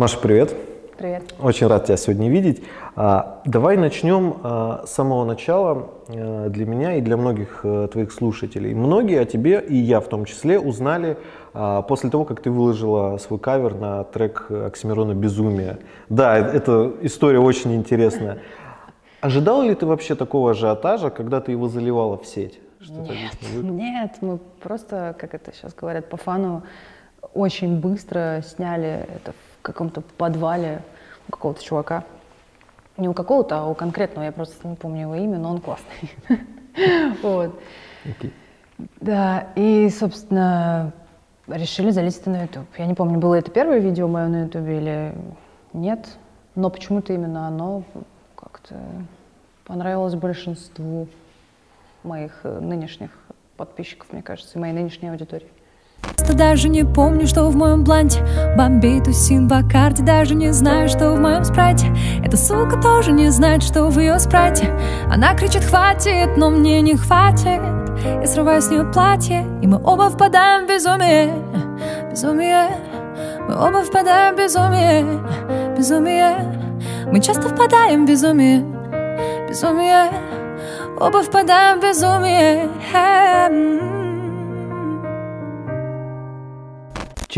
Маша, 0.00 0.16
привет. 0.16 0.56
Привет. 0.96 1.34
Очень 1.42 1.66
рад 1.66 1.84
тебя 1.84 1.98
сегодня 1.98 2.30
видеть. 2.30 2.62
А, 2.96 3.42
давай 3.44 3.76
начнем 3.76 4.38
а, 4.42 4.84
с 4.86 4.92
самого 4.92 5.26
начала 5.26 5.90
а, 6.08 6.48
для 6.48 6.64
меня 6.64 6.94
и 6.94 7.02
для 7.02 7.18
многих 7.18 7.60
а, 7.64 7.86
твоих 7.86 8.10
слушателей. 8.10 8.72
Многие 8.72 9.20
о 9.20 9.26
тебе, 9.26 9.60
и 9.60 9.76
я 9.76 10.00
в 10.00 10.08
том 10.08 10.24
числе, 10.24 10.58
узнали 10.58 11.18
после 11.52 12.08
того, 12.08 12.24
как 12.24 12.40
ты 12.40 12.50
выложила 12.50 13.18
свой 13.18 13.38
кавер 13.38 13.74
на 13.74 14.04
трек 14.04 14.50
Оксимирона 14.50 15.12
«Безумие». 15.12 15.80
Да, 16.08 16.38
э, 16.38 16.44
эта 16.44 16.94
история 17.02 17.40
очень 17.40 17.74
интересная. 17.74 18.38
Ожидал 19.20 19.60
ли 19.60 19.74
ты 19.74 19.84
вообще 19.84 20.14
такого 20.14 20.52
ажиотажа, 20.52 21.10
когда 21.10 21.42
ты 21.42 21.52
его 21.52 21.68
заливала 21.68 22.16
в 22.16 22.24
сеть? 22.24 22.58
Нет, 22.88 23.36
нет, 23.52 24.16
мы 24.22 24.38
просто, 24.62 25.14
как 25.18 25.34
это 25.34 25.52
сейчас 25.52 25.74
говорят, 25.74 26.08
по 26.08 26.16
фану 26.16 26.62
очень 27.34 27.78
быстро 27.78 28.42
сняли 28.42 29.06
это 29.14 29.32
в 29.32 29.49
каком-то 29.62 30.00
подвале 30.00 30.82
у 31.28 31.32
какого-то 31.32 31.62
чувака. 31.62 32.04
Не 32.96 33.08
у 33.08 33.14
какого-то, 33.14 33.60
а 33.60 33.66
у 33.66 33.74
конкретного, 33.74 34.24
я 34.24 34.32
просто 34.32 34.66
не 34.66 34.76
помню 34.76 35.02
его 35.02 35.14
имя, 35.14 35.38
но 35.38 35.50
он 35.50 35.60
классный. 35.60 36.10
Вот. 37.22 37.60
Да, 39.00 39.48
и, 39.56 39.90
собственно, 39.90 40.92
решили 41.48 41.90
это 41.90 42.30
на 42.30 42.42
YouTube. 42.42 42.66
Я 42.78 42.86
не 42.86 42.94
помню, 42.94 43.18
было 43.18 43.34
это 43.34 43.50
первое 43.50 43.78
видео 43.78 44.08
мое 44.08 44.28
на 44.28 44.42
YouTube 44.44 44.68
или 44.68 45.14
нет, 45.72 46.06
но 46.54 46.70
почему-то 46.70 47.12
именно 47.12 47.46
оно 47.48 47.82
как-то 48.36 48.76
понравилось 49.64 50.14
большинству 50.14 51.08
моих 52.02 52.40
э, 52.44 52.60
нынешних 52.60 53.10
подписчиков, 53.56 54.12
мне 54.12 54.22
кажется, 54.22 54.58
и 54.58 54.60
моей 54.60 54.72
нынешней 54.72 55.10
аудитории. 55.10 55.48
Даже 56.40 56.70
не 56.70 56.84
помню, 56.84 57.26
что 57.26 57.44
в 57.50 57.56
моем 57.56 57.84
бланте. 57.84 58.24
Бомбей, 58.56 59.02
тусин, 59.02 59.46
бакарди 59.46 60.02
Даже 60.02 60.34
не 60.34 60.52
знаю, 60.52 60.88
что 60.88 61.12
в 61.12 61.20
моем 61.20 61.44
спрайте. 61.44 61.94
Эта 62.24 62.38
сука 62.38 62.80
тоже 62.80 63.12
не 63.12 63.28
знает, 63.30 63.62
что 63.62 63.84
в 63.84 63.98
ее 63.98 64.18
спрайте. 64.18 64.72
Она 65.12 65.34
кричит 65.34 65.64
«хватит», 65.64 66.36
но 66.38 66.48
мне 66.48 66.80
не 66.80 66.96
хватит 66.96 67.60
Я 68.02 68.26
срываю 68.26 68.62
с 68.62 68.70
нее 68.70 68.84
платье 68.84 69.44
И 69.60 69.66
мы 69.66 69.76
оба 69.84 70.08
впадаем 70.08 70.64
в 70.64 70.68
безумие. 70.68 71.34
Безумие. 72.10 72.68
Мы 73.46 73.54
оба 73.54 73.82
впадаем 73.82 74.34
в 74.34 74.38
безумие. 74.38 75.04
Безумие. 75.76 76.36
Мы 77.06 77.20
часто 77.20 77.48
впадаем 77.48 78.06
в 78.06 78.08
безумие. 78.08 78.64
Безумие. 79.46 80.10
Оба 80.98 81.22
впадаем 81.22 81.80
в 81.80 81.82
безумие 81.82 82.68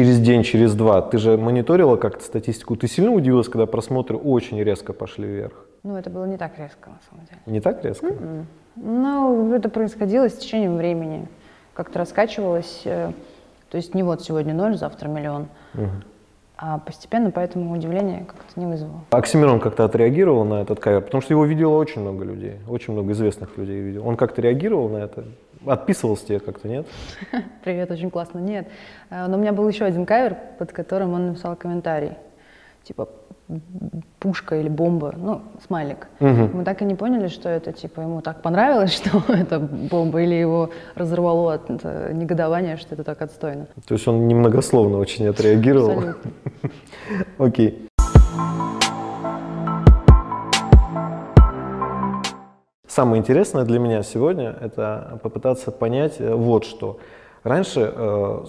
через 0.02 0.18
день, 0.18 0.42
через 0.42 0.74
два, 0.74 1.00
ты 1.00 1.18
же 1.18 1.36
мониторила 1.36 1.96
как-то 1.96 2.24
статистику, 2.24 2.74
ты 2.74 2.88
сильно 2.88 3.12
удивилась, 3.12 3.48
когда 3.48 3.66
просмотры 3.66 4.16
очень 4.16 4.60
резко 4.60 4.92
пошли 4.92 5.28
вверх? 5.28 5.64
Ну, 5.84 5.96
это 5.96 6.10
было 6.10 6.24
не 6.24 6.36
так 6.36 6.58
резко, 6.58 6.90
на 6.90 6.98
самом 7.08 7.26
деле. 7.26 7.40
Не 7.46 7.60
так 7.60 7.84
резко? 7.84 8.06
Mm-mm. 8.08 8.44
Ну, 8.74 9.54
это 9.54 9.68
происходило 9.68 10.28
с 10.28 10.32
течением 10.32 10.76
времени, 10.76 11.28
как-то 11.72 12.00
раскачивалось, 12.00 12.82
э, 12.84 13.12
то 13.70 13.76
есть 13.76 13.94
не 13.94 14.02
вот 14.02 14.22
сегодня 14.22 14.54
ноль, 14.54 14.76
завтра 14.76 15.08
миллион, 15.08 15.46
угу. 15.74 15.90
А 16.64 16.78
постепенно, 16.78 17.32
поэтому 17.32 17.72
удивление 17.72 18.24
как-то 18.24 18.60
не 18.60 18.66
вызвало. 18.66 19.00
Оксимирон 19.10 19.58
как-то 19.58 19.84
отреагировал 19.84 20.44
на 20.44 20.62
этот 20.62 20.78
кавер, 20.78 21.00
потому 21.00 21.20
что 21.20 21.34
его 21.34 21.44
видело 21.44 21.76
очень 21.76 22.02
много 22.02 22.24
людей, 22.24 22.58
очень 22.68 22.92
много 22.92 23.10
известных 23.14 23.58
людей 23.58 23.80
видел. 23.80 24.06
Он 24.06 24.16
как-то 24.16 24.40
реагировал 24.40 24.88
на 24.88 24.98
это? 24.98 25.24
Отписывался 25.66 26.24
тебе 26.24 26.38
как-то, 26.38 26.68
нет? 26.68 26.86
Привет, 27.64 27.90
очень 27.90 28.12
классно. 28.12 28.38
Нет. 28.38 28.68
Э, 29.10 29.26
но 29.26 29.38
у 29.38 29.40
меня 29.40 29.52
был 29.52 29.66
еще 29.66 29.84
один 29.84 30.06
кавер, 30.06 30.36
под 30.60 30.70
которым 30.70 31.14
он 31.14 31.26
написал 31.30 31.56
комментарий. 31.56 32.12
Типа 32.84 33.08
пушка 34.18 34.60
или 34.60 34.68
бомба, 34.68 35.14
ну, 35.16 35.40
смайлик. 35.66 36.08
Угу. 36.20 36.50
Мы 36.54 36.64
так 36.64 36.82
и 36.82 36.84
не 36.84 36.94
поняли, 36.94 37.28
что 37.28 37.48
это, 37.48 37.72
типа, 37.72 38.00
ему 38.00 38.20
так 38.20 38.42
понравилось, 38.42 38.92
что 38.96 39.22
это 39.32 39.58
бомба, 39.60 40.22
или 40.22 40.34
его 40.34 40.70
разорвало 40.94 41.54
от 41.54 41.62
э, 41.68 42.12
негодования, 42.12 42.76
что 42.76 42.94
это 42.94 43.04
так 43.04 43.22
отстойно. 43.22 43.66
То 43.86 43.94
есть 43.94 44.06
он 44.08 44.28
немногословно 44.28 44.98
очень 44.98 45.26
отреагировал? 45.26 46.14
Окей. 47.38 47.88
Самое 52.86 53.20
интересное 53.20 53.64
для 53.64 53.78
меня 53.78 54.02
сегодня– 54.02 54.54
это 54.60 55.18
попытаться 55.22 55.70
понять 55.70 56.16
э, 56.18 56.34
вот 56.34 56.64
что. 56.64 56.98
Раньше, 57.42 57.90
э, 57.90 58.44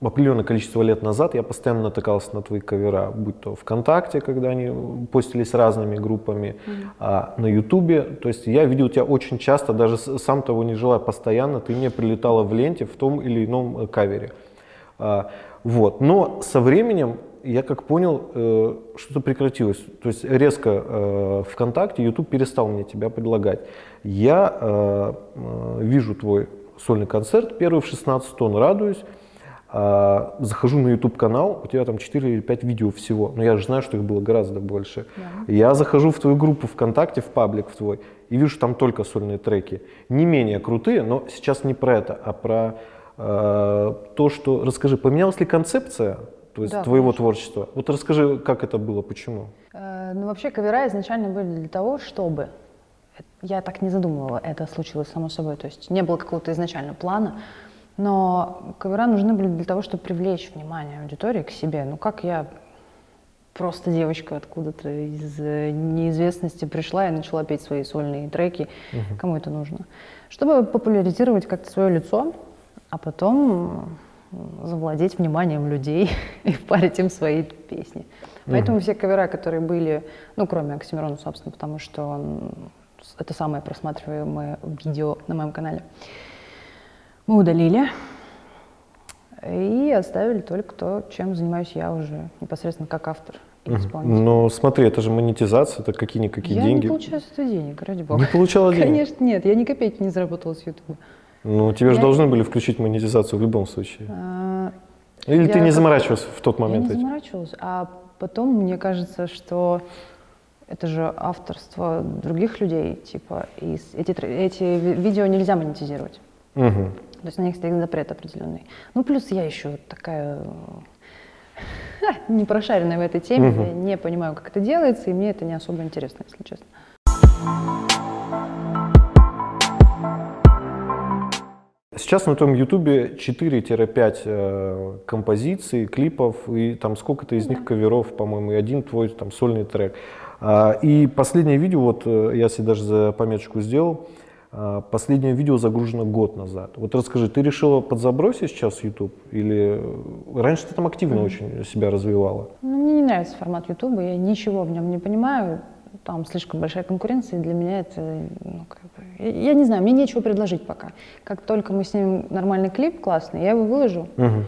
определенное 0.00 0.44
количество 0.44 0.82
лет 0.82 1.02
назад, 1.02 1.34
я 1.34 1.42
постоянно 1.42 1.82
натыкался 1.82 2.34
на 2.34 2.42
твои 2.42 2.60
кавера, 2.60 3.10
будь 3.10 3.40
то 3.40 3.54
ВКонтакте, 3.54 4.20
когда 4.20 4.50
они 4.50 5.06
постились 5.06 5.54
разными 5.54 5.96
группами, 5.96 6.56
mm-hmm. 6.66 6.86
а 6.98 7.34
на 7.38 7.46
Ютубе. 7.46 8.02
То 8.02 8.28
есть 8.28 8.46
я 8.46 8.64
видел 8.64 8.88
тебя 8.88 9.04
очень 9.04 9.38
часто, 9.38 9.72
даже 9.72 9.96
сам 9.96 10.42
того 10.42 10.64
не 10.64 10.74
желая, 10.74 10.98
постоянно 10.98 11.60
ты 11.60 11.74
мне 11.74 11.90
прилетала 11.90 12.42
в 12.42 12.54
ленте 12.54 12.84
в 12.84 12.96
том 12.96 13.20
или 13.20 13.44
ином 13.44 13.78
э, 13.78 13.86
кавере. 13.86 14.32
А, 14.98 15.30
вот. 15.64 16.00
Но 16.00 16.40
со 16.42 16.60
временем 16.60 17.18
я 17.44 17.62
как 17.62 17.82
понял, 17.84 18.30
э, 18.34 18.76
что-то 18.96 19.20
прекратилось. 19.20 19.78
То 20.02 20.08
есть 20.08 20.24
резко 20.24 20.70
э, 20.70 21.42
ВКонтакте 21.50 22.02
YouTube 22.02 22.28
перестал 22.28 22.68
мне 22.68 22.84
тебя 22.84 23.10
предлагать. 23.10 23.60
Я 24.02 24.56
э, 24.60 25.12
вижу 25.80 26.14
твой 26.14 26.48
сольный 26.78 27.06
концерт, 27.06 27.58
первый 27.58 27.80
в 27.80 27.86
16 27.86 28.36
тонн, 28.36 28.56
радуюсь. 28.56 29.04
Захожу 30.38 30.78
на 30.78 30.88
YouTube 30.88 31.16
канал, 31.16 31.62
у 31.64 31.66
тебя 31.66 31.84
там 31.84 31.98
4 31.98 32.32
или 32.34 32.40
5 32.40 32.62
видео 32.62 32.90
всего, 32.92 33.32
но 33.34 33.42
я 33.42 33.56
же 33.56 33.64
знаю, 33.64 33.82
что 33.82 33.96
их 33.96 34.04
было 34.04 34.20
гораздо 34.20 34.60
больше. 34.60 35.06
Да. 35.16 35.52
Я 35.52 35.74
захожу 35.74 36.12
в 36.12 36.18
твою 36.20 36.36
группу 36.36 36.68
ВКонтакте, 36.68 37.20
в 37.20 37.24
паблик 37.24 37.68
в 37.68 37.76
твой, 37.76 37.98
и 38.30 38.36
вижу 38.36 38.56
там 38.58 38.76
только 38.76 39.02
сольные 39.02 39.38
треки. 39.38 39.82
Не 40.08 40.26
менее 40.26 40.60
крутые, 40.60 41.02
но 41.02 41.24
сейчас 41.28 41.64
не 41.64 41.74
про 41.74 41.98
это, 41.98 42.18
а 42.24 42.32
про 42.32 42.78
э, 43.16 43.94
то, 44.14 44.28
что... 44.28 44.64
Расскажи, 44.64 44.96
поменялась 44.96 45.40
ли 45.40 45.46
концепция 45.46 46.18
то 46.54 46.62
есть 46.62 46.72
да, 46.72 46.84
твоего 46.84 47.06
конечно. 47.06 47.16
творчества. 47.16 47.68
Вот 47.74 47.90
расскажи, 47.90 48.38
как 48.38 48.62
это 48.62 48.78
было, 48.78 49.02
почему? 49.02 49.48
Э, 49.72 50.12
ну, 50.14 50.26
вообще, 50.26 50.50
кавера 50.50 50.86
изначально 50.86 51.28
были 51.28 51.48
для 51.48 51.68
того, 51.68 51.98
чтобы... 51.98 52.48
Я 53.42 53.60
так 53.60 53.82
не 53.82 53.90
задумывала, 53.90 54.40
это 54.42 54.66
случилось 54.66 55.08
само 55.08 55.28
собой. 55.28 55.56
То 55.56 55.66
есть 55.66 55.90
не 55.90 56.02
было 56.02 56.16
какого-то 56.16 56.52
изначально 56.52 56.94
плана, 56.94 57.40
но 57.96 58.74
кавера 58.78 59.06
нужны 59.06 59.34
были 59.34 59.48
для 59.48 59.64
того, 59.64 59.82
чтобы 59.82 60.02
привлечь 60.02 60.50
внимание 60.54 61.00
аудитории 61.00 61.42
к 61.42 61.50
себе. 61.50 61.84
Ну, 61.84 61.96
как 61.96 62.24
я 62.24 62.46
просто 63.52 63.90
девочка 63.90 64.36
откуда-то 64.36 64.90
из 64.90 65.38
неизвестности 65.38 66.64
пришла 66.64 67.08
и 67.08 67.12
начала 67.12 67.44
петь 67.44 67.62
свои 67.62 67.84
сольные 67.84 68.28
треки. 68.28 68.68
Угу. 68.92 69.18
Кому 69.18 69.36
это 69.36 69.50
нужно? 69.50 69.78
Чтобы 70.28 70.64
популяризировать 70.64 71.46
как-то 71.46 71.70
свое 71.70 71.90
лицо, 71.90 72.34
а 72.90 72.98
потом 72.98 73.96
завладеть 74.62 75.18
вниманием 75.18 75.68
людей 75.68 76.10
и 76.44 76.52
впарить 76.52 76.98
им 76.98 77.10
свои 77.10 77.42
песни. 77.42 78.06
Поэтому 78.46 78.78
mm-hmm. 78.78 78.82
все 78.82 78.94
кавера, 78.94 79.26
которые 79.26 79.60
были, 79.60 80.04
ну, 80.36 80.46
кроме 80.46 80.74
Оксимирона, 80.74 81.16
собственно, 81.16 81.50
потому 81.50 81.78
что 81.78 82.04
он, 82.04 82.52
это 83.18 83.32
самое 83.32 83.62
просматриваемое 83.62 84.58
видео 84.84 85.16
на 85.28 85.34
моем 85.34 85.52
канале, 85.52 85.82
мы 87.26 87.38
удалили 87.38 87.88
и 89.46 89.92
оставили 89.92 90.40
только 90.40 90.74
то, 90.74 91.04
чем 91.10 91.34
занимаюсь 91.34 91.72
я 91.74 91.92
уже 91.92 92.28
непосредственно 92.40 92.86
как 92.86 93.08
автор. 93.08 93.36
Ну, 93.66 94.48
смотри, 94.50 94.86
это 94.86 95.00
же 95.00 95.10
монетизация, 95.10 95.82
это 95.82 95.92
какие-никакие 95.92 96.56
я 96.56 96.62
деньги. 96.62 96.86
Я 96.86 96.92
не 96.92 96.98
получаю 96.98 97.20
с 97.20 97.32
этого 97.32 97.48
денег, 97.48 97.82
ради 97.82 98.02
бога. 98.02 98.20
Не 98.20 98.26
получала 98.26 98.74
денег? 98.74 98.86
Конечно, 98.86 99.24
нет, 99.24 99.44
я 99.46 99.54
ни 99.54 99.64
копейки 99.64 100.02
не 100.02 100.10
заработала 100.10 100.54
с 100.54 100.66
Ютуба. 100.66 100.98
Ну, 101.44 101.72
тебе 101.72 101.88
я... 101.90 101.94
же 101.94 102.00
должны 102.00 102.26
были 102.26 102.42
включить 102.42 102.78
монетизацию 102.78 103.38
в 103.38 103.42
любом 103.42 103.66
случае. 103.66 104.08
А... 104.10 104.72
Или 105.26 105.46
я 105.46 105.48
ты 105.48 105.60
не 105.60 105.70
заморачивалась 105.70 106.26
в 106.36 106.40
тот 106.42 106.58
момент? 106.58 106.88
Я 106.88 106.94
не 106.94 107.00
заморачивалась, 107.00 107.54
а 107.58 107.88
потом 108.18 108.48
мне 108.54 108.76
кажется, 108.76 109.26
что 109.26 109.80
это 110.66 110.86
же 110.86 111.12
авторство 111.16 112.02
других 112.02 112.60
людей, 112.60 112.96
типа, 112.96 113.46
и 113.60 113.78
эти, 113.94 114.12
эти 114.12 114.64
видео 114.64 115.24
нельзя 115.24 115.56
монетизировать. 115.56 116.20
Угу. 116.54 116.90
То 117.22 117.28
есть 117.28 117.38
на 117.38 117.42
них 117.42 117.56
стоит 117.56 117.74
запрет 117.78 118.12
определенный. 118.12 118.66
Ну, 118.94 119.02
плюс 119.04 119.30
я 119.30 119.44
еще 119.44 119.78
такая 119.88 120.40
не 122.28 122.44
прошаренная 122.44 122.98
в 122.98 123.00
этой 123.00 123.20
теме, 123.20 123.50
угу. 123.50 123.62
я 123.62 123.72
не 123.72 123.96
понимаю, 123.96 124.34
как 124.34 124.48
это 124.48 124.60
делается, 124.60 125.10
и 125.10 125.12
мне 125.12 125.30
это 125.30 125.44
не 125.44 125.54
особо 125.54 125.82
интересно, 125.82 126.24
если 126.28 126.42
честно. 126.44 126.66
Сейчас 131.96 132.26
на 132.26 132.34
твоем 132.34 132.54
ютубе 132.54 133.16
4-5 133.16 134.16
э, 134.24 134.98
композиций, 135.06 135.86
клипов, 135.86 136.48
и 136.48 136.74
там 136.74 136.96
сколько-то 136.96 137.36
из 137.36 137.48
них 137.48 137.64
каверов, 137.64 138.16
по-моему, 138.16 138.52
и 138.52 138.56
один 138.56 138.82
твой 138.82 139.08
там 139.08 139.30
сольный 139.30 139.64
трек. 139.64 139.94
А, 140.40 140.72
и 140.82 141.06
последнее 141.06 141.56
видео, 141.56 141.80
вот 141.80 142.02
э, 142.04 142.32
я 142.34 142.48
себе 142.48 142.66
даже 142.66 142.82
за 142.82 143.12
пометочку 143.12 143.60
сделал, 143.60 144.08
последнее 144.90 145.34
видео 145.34 145.56
загружено 145.56 146.04
год 146.04 146.36
назад. 146.36 146.72
Вот 146.76 146.94
расскажи, 146.94 147.28
ты 147.28 147.42
решила 147.42 147.80
подзабросить 147.80 148.50
сейчас 148.50 148.84
YouTube 148.84 149.14
или 149.32 149.82
раньше 150.34 150.66
ты 150.66 150.74
там 150.74 150.86
активно 150.86 151.20
mm-hmm. 151.20 151.24
очень 151.24 151.64
себя 151.64 151.90
развивала? 151.90 152.50
Ну, 152.62 152.76
мне 152.76 152.94
не 152.94 153.02
нравится 153.02 153.36
формат 153.36 153.68
YouTube, 153.68 154.00
я 154.00 154.16
ничего 154.16 154.62
в 154.62 154.70
нем 154.70 154.90
не 154.90 154.98
понимаю, 154.98 155.60
там 156.04 156.24
слишком 156.26 156.60
большая 156.60 156.84
конкуренция, 156.84 157.40
и 157.40 157.42
для 157.42 157.54
меня 157.54 157.80
это, 157.80 158.00
ну, 158.44 158.64
как 158.68 158.80
бы, 158.82 159.28
я, 159.28 159.54
не 159.54 159.64
знаю, 159.64 159.82
мне 159.82 159.92
нечего 159.92 160.20
предложить 160.20 160.66
пока. 160.66 160.88
Как 161.24 161.42
только 161.42 161.72
мы 161.72 161.84
снимем 161.84 162.26
нормальный 162.30 162.70
клип 162.70 163.00
классный, 163.00 163.42
я 163.42 163.50
его 163.50 163.64
выложу, 163.64 164.08
угу. 164.16 164.44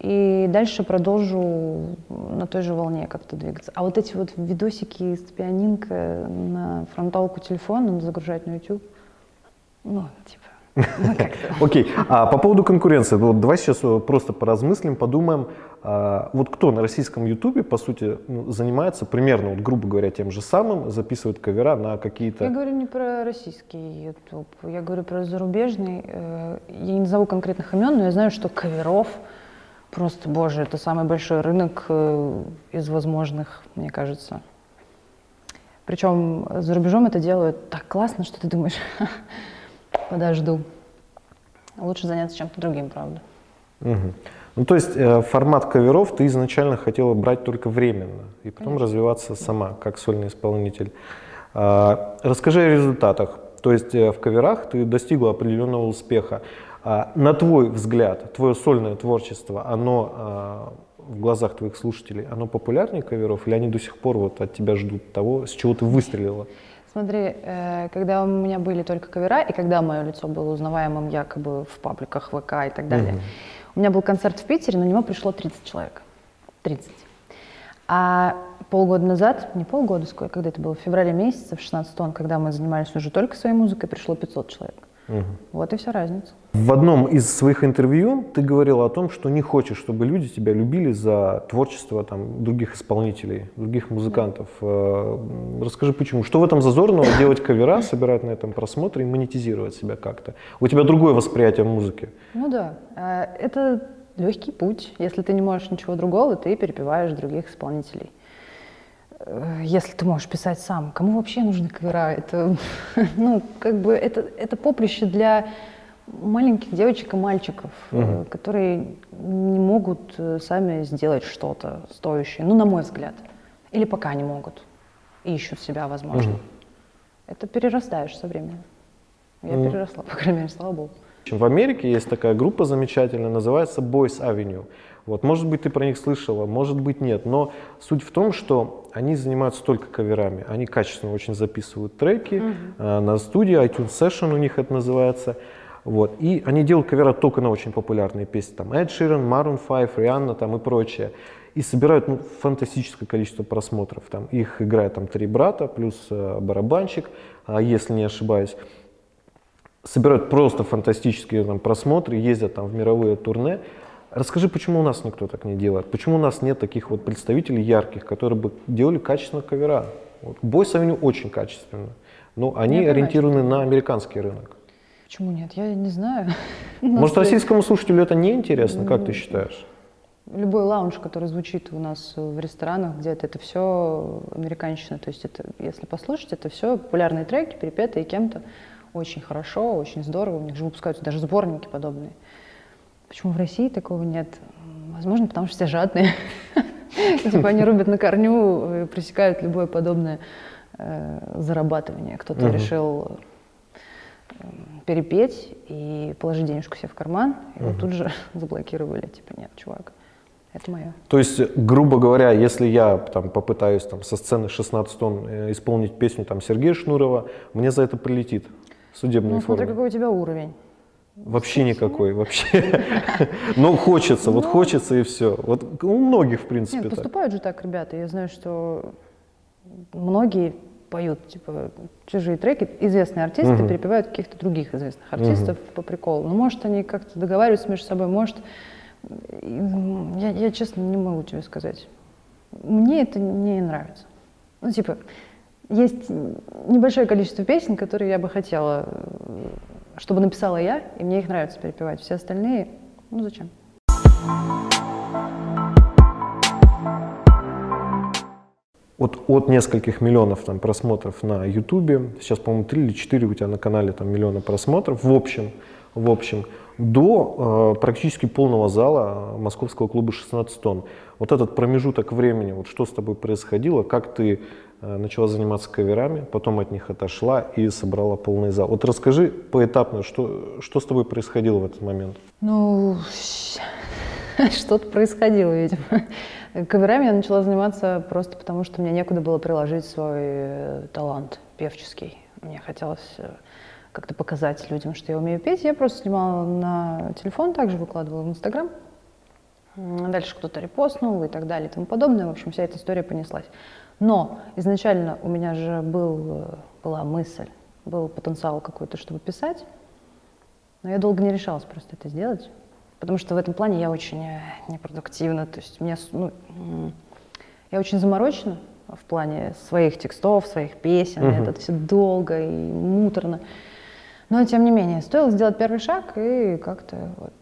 и 0.00 0.46
дальше 0.48 0.84
продолжу 0.84 1.96
на 2.08 2.46
той 2.46 2.62
же 2.62 2.74
волне 2.74 3.06
как-то 3.06 3.36
двигаться. 3.36 3.72
А 3.74 3.82
вот 3.82 3.98
эти 3.98 4.16
вот 4.16 4.32
видосики 4.36 5.14
с 5.14 5.22
пианинка 5.22 6.26
на 6.28 6.86
фронталку 6.94 7.40
телефона 7.40 8.00
загружать 8.00 8.46
на 8.46 8.54
YouTube, 8.54 8.82
ну, 9.84 10.08
типа, 10.24 10.42
ну, 10.74 11.14
Окей, 11.66 11.92
а 12.08 12.26
по 12.26 12.38
поводу 12.38 12.64
конкуренции, 12.64 13.16
вот 13.16 13.40
давай 13.40 13.58
сейчас 13.58 13.80
э, 13.82 14.00
просто 14.00 14.32
поразмыслим, 14.32 14.96
подумаем, 14.96 15.48
а, 15.84 16.30
вот 16.32 16.48
кто 16.48 16.70
на 16.70 16.80
российском 16.80 17.24
ютубе, 17.24 17.62
по 17.62 17.76
сути, 17.76 18.18
ну, 18.28 18.50
занимается 18.50 19.04
примерно, 19.04 19.50
вот, 19.50 19.58
грубо 19.58 19.88
говоря, 19.88 20.10
тем 20.10 20.30
же 20.30 20.40
самым, 20.40 20.90
записывает 20.90 21.40
кавера 21.40 21.76
на 21.76 21.98
какие-то... 21.98 22.44
Я 22.44 22.50
говорю 22.50 22.70
не 22.70 22.86
про 22.86 23.24
российский 23.24 24.04
ютуб, 24.04 24.46
я 24.62 24.80
говорю 24.80 25.02
про 25.02 25.24
зарубежный. 25.24 26.04
Э, 26.06 26.58
я 26.68 26.92
не 26.92 27.00
назову 27.00 27.26
конкретных 27.26 27.74
имен, 27.74 27.98
но 27.98 28.04
я 28.04 28.10
знаю, 28.12 28.30
что 28.30 28.48
каверов 28.48 29.08
просто, 29.90 30.28
боже, 30.28 30.62
это 30.62 30.78
самый 30.78 31.04
большой 31.04 31.40
рынок 31.40 31.86
э, 31.88 32.44
из 32.70 32.88
возможных, 32.88 33.64
мне 33.74 33.90
кажется. 33.90 34.40
Причем 35.84 36.46
за 36.48 36.74
рубежом 36.74 37.06
это 37.06 37.18
делают 37.18 37.70
так 37.70 37.88
классно, 37.88 38.22
что 38.22 38.40
ты 38.40 38.46
думаешь, 38.46 38.76
подожду. 40.10 40.60
Лучше 41.78 42.06
заняться 42.06 42.36
чем-то 42.36 42.60
другим, 42.60 42.90
правда. 42.90 43.20
Угу. 43.80 44.12
Ну, 44.56 44.64
то 44.64 44.74
есть 44.74 44.96
э, 44.96 45.22
формат 45.22 45.66
каверов 45.66 46.14
ты 46.14 46.26
изначально 46.26 46.76
хотела 46.76 47.14
брать 47.14 47.44
только 47.44 47.70
временно, 47.70 48.24
и 48.44 48.50
потом 48.50 48.74
Конечно. 48.74 48.86
развиваться 48.86 49.34
сама, 49.34 49.74
как 49.80 49.98
сольный 49.98 50.28
исполнитель. 50.28 50.92
А, 51.54 52.18
расскажи 52.22 52.60
о 52.60 52.68
результатах. 52.68 53.38
То 53.62 53.72
есть 53.72 53.94
э, 53.94 54.12
в 54.12 54.20
каверах 54.20 54.68
ты 54.68 54.84
достигла 54.84 55.30
определенного 55.30 55.86
успеха. 55.86 56.42
А, 56.84 57.12
на 57.14 57.32
твой 57.32 57.70
взгляд, 57.70 58.32
твое 58.34 58.54
сольное 58.54 58.96
творчество, 58.96 59.66
оно 59.66 60.12
а, 60.14 60.72
в 60.98 61.20
глазах 61.20 61.56
твоих 61.56 61.76
слушателей, 61.76 62.26
оно 62.30 62.46
популярнее 62.46 63.02
каверов, 63.02 63.46
или 63.46 63.54
они 63.54 63.68
до 63.68 63.78
сих 63.78 63.96
пор 63.98 64.18
вот 64.18 64.40
от 64.40 64.52
тебя 64.52 64.76
ждут 64.76 65.12
того, 65.12 65.46
с 65.46 65.50
чего 65.50 65.74
ты 65.74 65.84
выстрелила? 65.84 66.46
Смотри, 66.92 67.36
э, 67.42 67.88
когда 67.92 68.22
у 68.22 68.26
меня 68.26 68.58
были 68.58 68.82
только 68.82 69.08
кавера, 69.08 69.40
и 69.40 69.52
когда 69.52 69.80
мое 69.80 70.02
лицо 70.02 70.28
было 70.28 70.52
узнаваемым 70.52 71.08
якобы 71.08 71.64
в 71.64 71.78
пабликах 71.80 72.28
ВК 72.28 72.52
и 72.66 72.70
так 72.70 72.88
далее, 72.88 73.14
угу. 73.14 73.22
у 73.76 73.80
меня 73.80 73.90
был 73.90 74.02
концерт 74.02 74.38
в 74.40 74.44
Питере, 74.44 74.78
на 74.78 74.84
него 74.84 75.02
пришло 75.02 75.32
30 75.32 75.64
человек. 75.64 76.02
30. 76.62 76.90
А 77.88 78.36
полгода 78.68 79.06
назад, 79.06 79.54
не 79.54 79.64
полгода, 79.64 80.06
сколько, 80.06 80.34
когда 80.34 80.50
это 80.50 80.60
было, 80.60 80.74
в 80.74 80.80
феврале 80.80 81.12
месяце, 81.12 81.56
в 81.56 81.60
16 81.60 81.98
он, 82.00 82.12
когда 82.12 82.38
мы 82.38 82.52
занимались 82.52 82.94
уже 82.94 83.10
только 83.10 83.36
своей 83.36 83.56
музыкой, 83.56 83.88
пришло 83.88 84.14
500 84.14 84.48
человек. 84.48 84.88
Угу. 85.12 85.24
Вот 85.52 85.72
и 85.72 85.76
вся 85.76 85.92
разница. 85.92 86.32
В 86.54 86.72
одном 86.72 87.06
из 87.06 87.30
своих 87.30 87.64
интервью 87.64 88.24
ты 88.34 88.40
говорил 88.40 88.80
о 88.82 88.88
том, 88.88 89.10
что 89.10 89.28
не 89.28 89.42
хочешь, 89.42 89.76
чтобы 89.76 90.06
люди 90.06 90.28
тебя 90.28 90.52
любили 90.52 90.92
за 90.92 91.44
творчество 91.50 92.02
там, 92.02 92.42
других 92.42 92.74
исполнителей, 92.74 93.50
других 93.56 93.90
музыкантов. 93.90 94.48
Да. 94.60 95.18
Расскажи, 95.60 95.92
почему? 95.92 96.24
Что 96.24 96.40
в 96.40 96.44
этом 96.44 96.62
зазорного 96.62 97.06
делать 97.18 97.42
кавера, 97.42 97.82
собирать 97.82 98.22
на 98.22 98.30
этом 98.30 98.52
просмотры 98.52 99.02
и 99.02 99.04
монетизировать 99.04 99.74
себя 99.74 99.96
как-то? 99.96 100.34
У 100.60 100.68
тебя 100.68 100.82
другое 100.84 101.12
восприятие 101.12 101.64
музыки. 101.64 102.08
Ну 102.34 102.48
да. 102.48 102.78
А, 102.96 103.28
это 103.38 103.88
легкий 104.16 104.52
путь. 104.52 104.94
Если 104.98 105.22
ты 105.22 105.32
не 105.32 105.42
можешь 105.42 105.70
ничего 105.70 105.94
другого, 105.94 106.36
ты 106.36 106.56
перепеваешь 106.56 107.12
других 107.12 107.50
исполнителей 107.50 108.06
э, 108.06 108.21
если 109.62 109.92
ты 109.92 110.04
можешь 110.04 110.28
писать 110.28 110.58
сам, 110.58 110.92
кому 110.92 111.16
вообще 111.16 111.42
нужны 111.42 111.68
кавера? 111.68 112.12
Это, 112.12 112.56
ну, 113.16 113.42
как 113.58 113.80
бы, 113.80 113.94
это, 113.94 114.20
это 114.20 114.56
поприще 114.56 115.06
для 115.06 115.46
маленьких 116.06 116.74
девочек 116.74 117.14
и 117.14 117.16
мальчиков, 117.16 117.70
угу. 117.92 118.24
которые 118.28 118.96
не 119.12 119.58
могут 119.58 120.14
э, 120.18 120.38
сами 120.40 120.82
сделать 120.82 121.22
что-то 121.22 121.82
стоящее, 121.90 122.46
ну, 122.46 122.54
на 122.54 122.64
мой 122.64 122.82
взгляд. 122.82 123.14
Или 123.70 123.84
пока 123.84 124.14
не 124.14 124.24
могут. 124.24 124.62
Ищут 125.24 125.60
себя, 125.60 125.88
возможно. 125.88 126.32
Угу. 126.32 126.40
Это 127.28 127.46
перерастаешь 127.46 128.16
со 128.16 128.26
временем. 128.26 128.62
Я 129.42 129.56
угу. 129.56 129.70
переросла, 129.70 130.02
по 130.08 130.16
крайней 130.16 130.40
мере, 130.40 130.48
слава 130.48 130.72
богу. 130.72 130.90
В 131.30 131.44
Америке 131.44 131.90
есть 131.90 132.08
такая 132.08 132.34
группа 132.34 132.64
замечательная, 132.64 133.30
называется 133.30 133.80
Boys 133.80 134.20
Avenue. 134.20 134.64
Вот, 135.06 135.24
может 135.24 135.46
быть, 135.46 135.62
ты 135.62 135.70
про 135.70 135.84
них 135.84 135.98
слышала, 135.98 136.46
может 136.46 136.80
быть, 136.80 137.00
нет. 137.00 137.26
Но 137.26 137.52
суть 137.80 138.02
в 138.02 138.10
том, 138.12 138.32
что 138.32 138.88
они 138.92 139.16
занимаются 139.16 139.62
только 139.64 139.86
каверами. 139.86 140.44
Они 140.48 140.66
качественно 140.66 141.12
очень 141.12 141.34
записывают 141.34 141.96
треки 141.96 142.34
mm-hmm. 142.34 142.54
э, 142.78 143.00
на 143.00 143.16
студии, 143.18 143.60
iTunes 143.60 143.88
Session 143.88 144.32
у 144.32 144.36
них 144.36 144.58
это 144.58 144.72
называется. 144.72 145.36
Вот. 145.84 146.14
И 146.20 146.42
они 146.46 146.62
делают 146.62 146.88
кавера 146.88 147.12
только 147.12 147.40
на 147.40 147.50
очень 147.50 147.72
популярные 147.72 148.26
песни. 148.26 148.54
Там 148.54 148.72
Эд 148.72 148.90
Ширен, 148.90 149.20
Maroon 149.20 149.58
5, 149.58 149.98
Рианна 149.98 150.34
там, 150.34 150.54
и 150.54 150.58
прочее. 150.60 151.12
И 151.54 151.62
собирают 151.62 152.08
ну, 152.08 152.20
фантастическое 152.40 153.06
количество 153.06 153.42
просмотров. 153.42 154.04
Там, 154.08 154.26
их 154.26 154.62
играют 154.62 154.94
там 154.94 155.08
три 155.08 155.26
брата, 155.26 155.66
плюс 155.66 156.06
э, 156.10 156.38
барабанщик, 156.40 157.10
э, 157.48 157.58
если 157.60 157.92
не 157.92 158.04
ошибаюсь. 158.04 158.56
Собирают 159.84 160.30
просто 160.30 160.62
фантастические 160.62 161.44
там, 161.44 161.58
просмотры, 161.58 162.16
ездят 162.16 162.54
там 162.54 162.68
в 162.68 162.74
мировые 162.74 163.16
турне. 163.16 163.58
Расскажи, 164.12 164.48
почему 164.48 164.80
у 164.80 164.82
нас 164.82 165.04
никто 165.04 165.26
так 165.26 165.44
не 165.44 165.56
делает? 165.56 165.90
Почему 165.90 166.16
у 166.16 166.18
нас 166.18 166.40
нет 166.40 166.60
таких 166.60 166.90
вот 166.90 167.04
представителей 167.04 167.62
ярких, 167.62 168.04
которые 168.04 168.38
бы 168.38 168.52
делали 168.68 168.98
качественно 168.98 169.42
кавера? 169.42 169.86
Вот. 170.20 170.36
Бойс 170.40 170.72
Авеню 170.76 170.94
очень 170.94 171.30
качественно, 171.30 171.88
но 172.36 172.56
они 172.56 172.78
Нет, 172.78 172.90
ориентированы 172.90 173.42
на 173.42 173.62
американский 173.62 174.20
рынок. 174.20 174.56
Почему 175.04 175.32
нет? 175.32 175.52
Я 175.54 175.74
не 175.74 175.88
знаю. 175.88 176.28
Может, 176.80 177.18
российскому 177.18 177.62
слушателю 177.62 178.02
это 178.02 178.14
не 178.14 178.32
интересно, 178.32 178.84
как 178.84 179.04
ты 179.04 179.12
считаешь? 179.12 179.66
Любой 180.32 180.62
лаунж, 180.62 180.94
который 181.00 181.26
звучит 181.26 181.72
у 181.72 181.78
нас 181.80 182.14
в 182.16 182.38
ресторанах 182.38 182.98
где-то, 182.98 183.26
это 183.26 183.38
все 183.40 184.22
американщина. 184.30 184.98
То 185.00 185.08
есть 185.08 185.24
это, 185.24 185.44
если 185.58 185.86
послушать, 185.86 186.32
это 186.32 186.48
все 186.48 186.76
популярные 186.76 187.24
треки, 187.24 187.56
перепетые 187.60 188.04
кем-то. 188.04 188.42
Очень 188.92 189.22
хорошо, 189.22 189.76
очень 189.76 190.04
здорово. 190.04 190.38
У 190.38 190.42
них 190.42 190.56
же 190.56 190.64
выпускаются 190.64 191.02
даже 191.02 191.18
сборники 191.18 191.68
подобные. 191.68 192.10
Почему 193.08 193.32
в 193.32 193.36
России 193.36 193.68
такого 193.68 194.02
нет? 194.02 194.28
Возможно, 194.94 195.26
потому 195.26 195.46
что 195.46 195.56
все 195.56 195.66
жадные. 195.66 196.14
Типа 197.22 197.48
они 197.48 197.64
рубят 197.64 197.86
на 197.86 197.96
корню, 197.96 198.86
пресекают 198.88 199.42
любое 199.42 199.66
подобное 199.66 200.18
э, 200.78 201.34
зарабатывание. 201.36 202.18
Кто-то 202.18 202.48
решил 202.48 203.18
перепеть 204.86 205.56
и 205.68 206.14
положить 206.18 206.46
денежку 206.46 206.76
себе 206.76 206.88
в 206.88 206.94
карман, 206.94 207.36
и 207.58 207.62
вот 207.62 207.78
тут 207.78 207.92
же 207.92 208.10
заблокировали, 208.34 209.06
типа, 209.06 209.34
нет, 209.38 209.50
чувак, 209.56 209.92
это 210.52 210.70
мое. 210.70 210.94
То 211.08 211.18
есть, 211.18 211.40
грубо 211.56 211.98
говоря, 211.98 212.30
если 212.30 212.66
я 212.66 212.98
там, 212.98 213.30
попытаюсь 213.30 213.84
там, 213.84 214.02
со 214.02 214.16
сцены 214.16 214.48
16 214.48 214.98
тонн 214.98 215.26
э, 215.28 215.50
исполнить 215.52 215.98
песню 215.98 216.24
там, 216.24 216.40
Сергея 216.40 216.74
Шнурова, 216.74 217.28
мне 217.54 217.70
за 217.70 217.82
это 217.82 217.96
прилетит 217.96 218.46
судебный 218.94 219.32
ну, 219.32 219.40
смотря 219.40 219.66
какой 219.66 219.88
у 219.88 219.90
тебя 219.90 220.10
уровень. 220.10 220.52
Вообще 221.16 221.64
никакой, 221.64 222.14
вообще. 222.14 222.80
Но 223.56 223.76
хочется, 223.76 224.30
вот 224.30 224.44
ну. 224.44 224.50
хочется 224.50 224.96
и 224.96 225.02
все. 225.02 225.36
Вот 225.42 225.82
у 225.84 225.98
многих, 225.98 226.40
в 226.40 226.46
принципе, 226.46 226.78
Нет, 226.78 226.90
поступают 226.90 227.34
же 227.34 227.38
так 227.38 227.62
ребята. 227.62 227.96
Я 227.96 228.08
знаю, 228.08 228.28
что 228.28 228.94
многие 229.92 230.54
поют 230.88 231.26
типа 231.28 231.70
чужие 232.06 232.36
треки, 232.36 232.68
известные 232.80 233.24
артисты 233.24 233.54
угу. 233.54 233.68
перепевают 233.68 234.08
каких-то 234.08 234.38
других 234.38 234.74
известных 234.74 235.10
артистов 235.10 235.58
угу. 235.58 235.72
по 235.74 235.82
приколу. 235.82 236.28
Ну, 236.28 236.34
может, 236.34 236.64
они 236.64 236.82
как-то 236.82 237.18
договариваются 237.18 237.68
между 237.70 237.86
собой, 237.86 238.06
может, 238.06 238.36
я, 239.42 240.30
я 240.30 240.50
честно 240.50 240.80
не 240.80 240.96
могу 240.96 241.22
тебе 241.22 241.42
сказать. 241.42 241.88
Мне 242.62 243.02
это 243.02 243.18
не 243.18 243.60
нравится. 243.60 244.04
Ну, 244.60 244.70
типа, 244.70 244.98
есть 245.72 246.08
небольшое 246.08 247.06
количество 247.06 247.44
песен, 247.44 247.76
которые 247.76 248.10
я 248.10 248.18
бы 248.18 248.28
хотела, 248.28 248.88
чтобы 249.96 250.20
написала 250.20 250.58
я, 250.58 250.82
и 250.98 251.04
мне 251.04 251.20
их 251.20 251.28
нравится 251.28 251.58
перепевать. 251.58 252.00
Все 252.00 252.14
остальные, 252.14 252.68
ну 253.10 253.22
зачем? 253.22 253.50
от, 258.98 259.18
от 259.26 259.48
нескольких 259.48 260.00
миллионов 260.00 260.44
там, 260.44 260.60
просмотров 260.60 261.22
на 261.22 261.44
Ютубе, 261.44 262.10
сейчас, 262.20 262.38
по-моему, 262.38 262.64
3 262.64 262.82
или 262.84 262.92
4 262.92 263.26
у 263.26 263.34
тебя 263.34 263.48
на 263.48 263.58
канале 263.58 263.92
там, 263.92 264.08
миллиона 264.08 264.40
просмотров, 264.40 265.02
в 265.02 265.12
общем, 265.12 265.50
в 265.94 266.08
общем 266.08 266.44
до 266.82 267.74
э, 267.76 267.80
практически 267.80 268.26
полного 268.26 268.68
зала 268.68 269.36
московского 269.38 269.88
клуба 269.88 270.12
16 270.12 270.60
тонн. 270.60 270.84
Вот 271.18 271.30
этот 271.30 271.54
промежуток 271.54 272.12
времени, 272.12 272.52
вот 272.52 272.66
что 272.66 272.84
с 272.84 272.90
тобой 272.90 273.14
происходило, 273.14 273.82
как 273.84 274.14
ты 274.14 274.40
э, 274.80 274.96
начала 274.96 275.28
заниматься 275.28 275.70
каверами, 275.70 276.24
потом 276.30 276.58
от 276.58 276.72
них 276.72 276.90
отошла 276.90 277.40
и 277.40 277.68
собрала 277.68 278.16
полный 278.16 278.50
зал. 278.50 278.68
Вот 278.68 278.84
расскажи 278.84 279.28
поэтапно, 279.28 280.02
что, 280.02 280.58
что 280.60 280.80
с 280.80 280.84
тобой 280.84 281.04
происходило 281.04 281.58
в 281.58 281.64
этот 281.66 281.82
момент? 281.82 282.16
Ну, 282.40 282.96
что-то 284.50 284.88
происходило, 284.88 285.52
видимо. 285.52 286.66
Каверами 286.68 287.06
я 287.06 287.12
начала 287.12 287.42
заниматься 287.42 288.04
просто 288.10 288.36
потому, 288.36 288.64
что 288.64 288.82
мне 288.82 288.90
некуда 288.90 289.20
было 289.20 289.38
приложить 289.38 289.84
свой 289.84 290.20
э, 290.20 290.86
талант 290.92 291.38
певческий. 291.56 292.18
Мне 292.42 292.60
хотелось 292.64 293.14
э, 293.18 293.30
как-то 293.92 294.14
показать 294.14 294.70
людям, 294.70 294.94
что 294.94 295.12
я 295.12 295.18
умею 295.18 295.38
петь. 295.38 295.64
Я 295.64 295.74
просто 295.74 296.02
снимала 296.02 296.44
на 296.44 297.12
телефон, 297.20 297.52
также 297.52 297.76
выкладывала 297.76 298.22
в 298.22 298.28
Инстаграм. 298.28 298.70
Дальше 299.76 300.34
кто-то 300.36 300.60
репостнул 300.60 301.22
и 301.22 301.28
так 301.28 301.46
далее 301.46 301.68
и 301.68 301.72
тому 301.72 301.86
подобное. 301.86 302.26
В 302.26 302.30
общем, 302.30 302.52
вся 302.52 302.64
эта 302.64 302.76
история 302.76 303.02
понеслась. 303.02 303.46
Но 304.00 304.40
изначально 304.56 305.18
у 305.22 305.28
меня 305.28 305.54
же 305.54 305.80
был, 305.82 306.42
э, 306.42 306.54
была 306.82 307.04
мысль, 307.04 307.48
был 307.84 308.08
потенциал 308.08 308.60
какой-то, 308.60 308.96
чтобы 308.96 309.20
писать. 309.20 309.64
Но 310.82 310.90
я 310.90 310.98
долго 310.98 311.22
не 311.22 311.30
решалась 311.30 311.64
просто 311.64 311.90
это 311.94 312.08
сделать. 312.08 312.50
Потому 312.98 313.18
что 313.18 313.34
в 313.34 313.38
этом 313.38 313.54
плане 313.54 313.80
я 313.80 313.90
очень 313.90 314.22
э, 314.24 314.40
непродуктивна. 314.68 315.46
То 315.46 315.60
есть 315.60 315.80
меня, 315.80 315.96
ну, 316.12 316.32
я 317.70 317.78
очень 317.78 317.98
заморочена 317.98 318.58
в 318.88 319.04
плане 319.04 319.54
своих 319.68 319.98
текстов, 319.98 320.46
своих 320.46 320.76
песен. 320.76 321.22
Uh-huh. 321.22 321.42
Это 321.42 321.58
все 321.58 321.72
долго 321.72 322.40
и 322.40 322.72
муторно. 322.72 323.40
Но 324.32 324.46
тем 324.46 324.64
не 324.64 324.70
менее, 324.70 325.02
стоило 325.02 325.30
сделать 325.30 325.58
первый 325.58 325.78
шаг 325.78 326.16
и 326.16 326.56
как-то 326.56 326.96
вот 327.18 327.32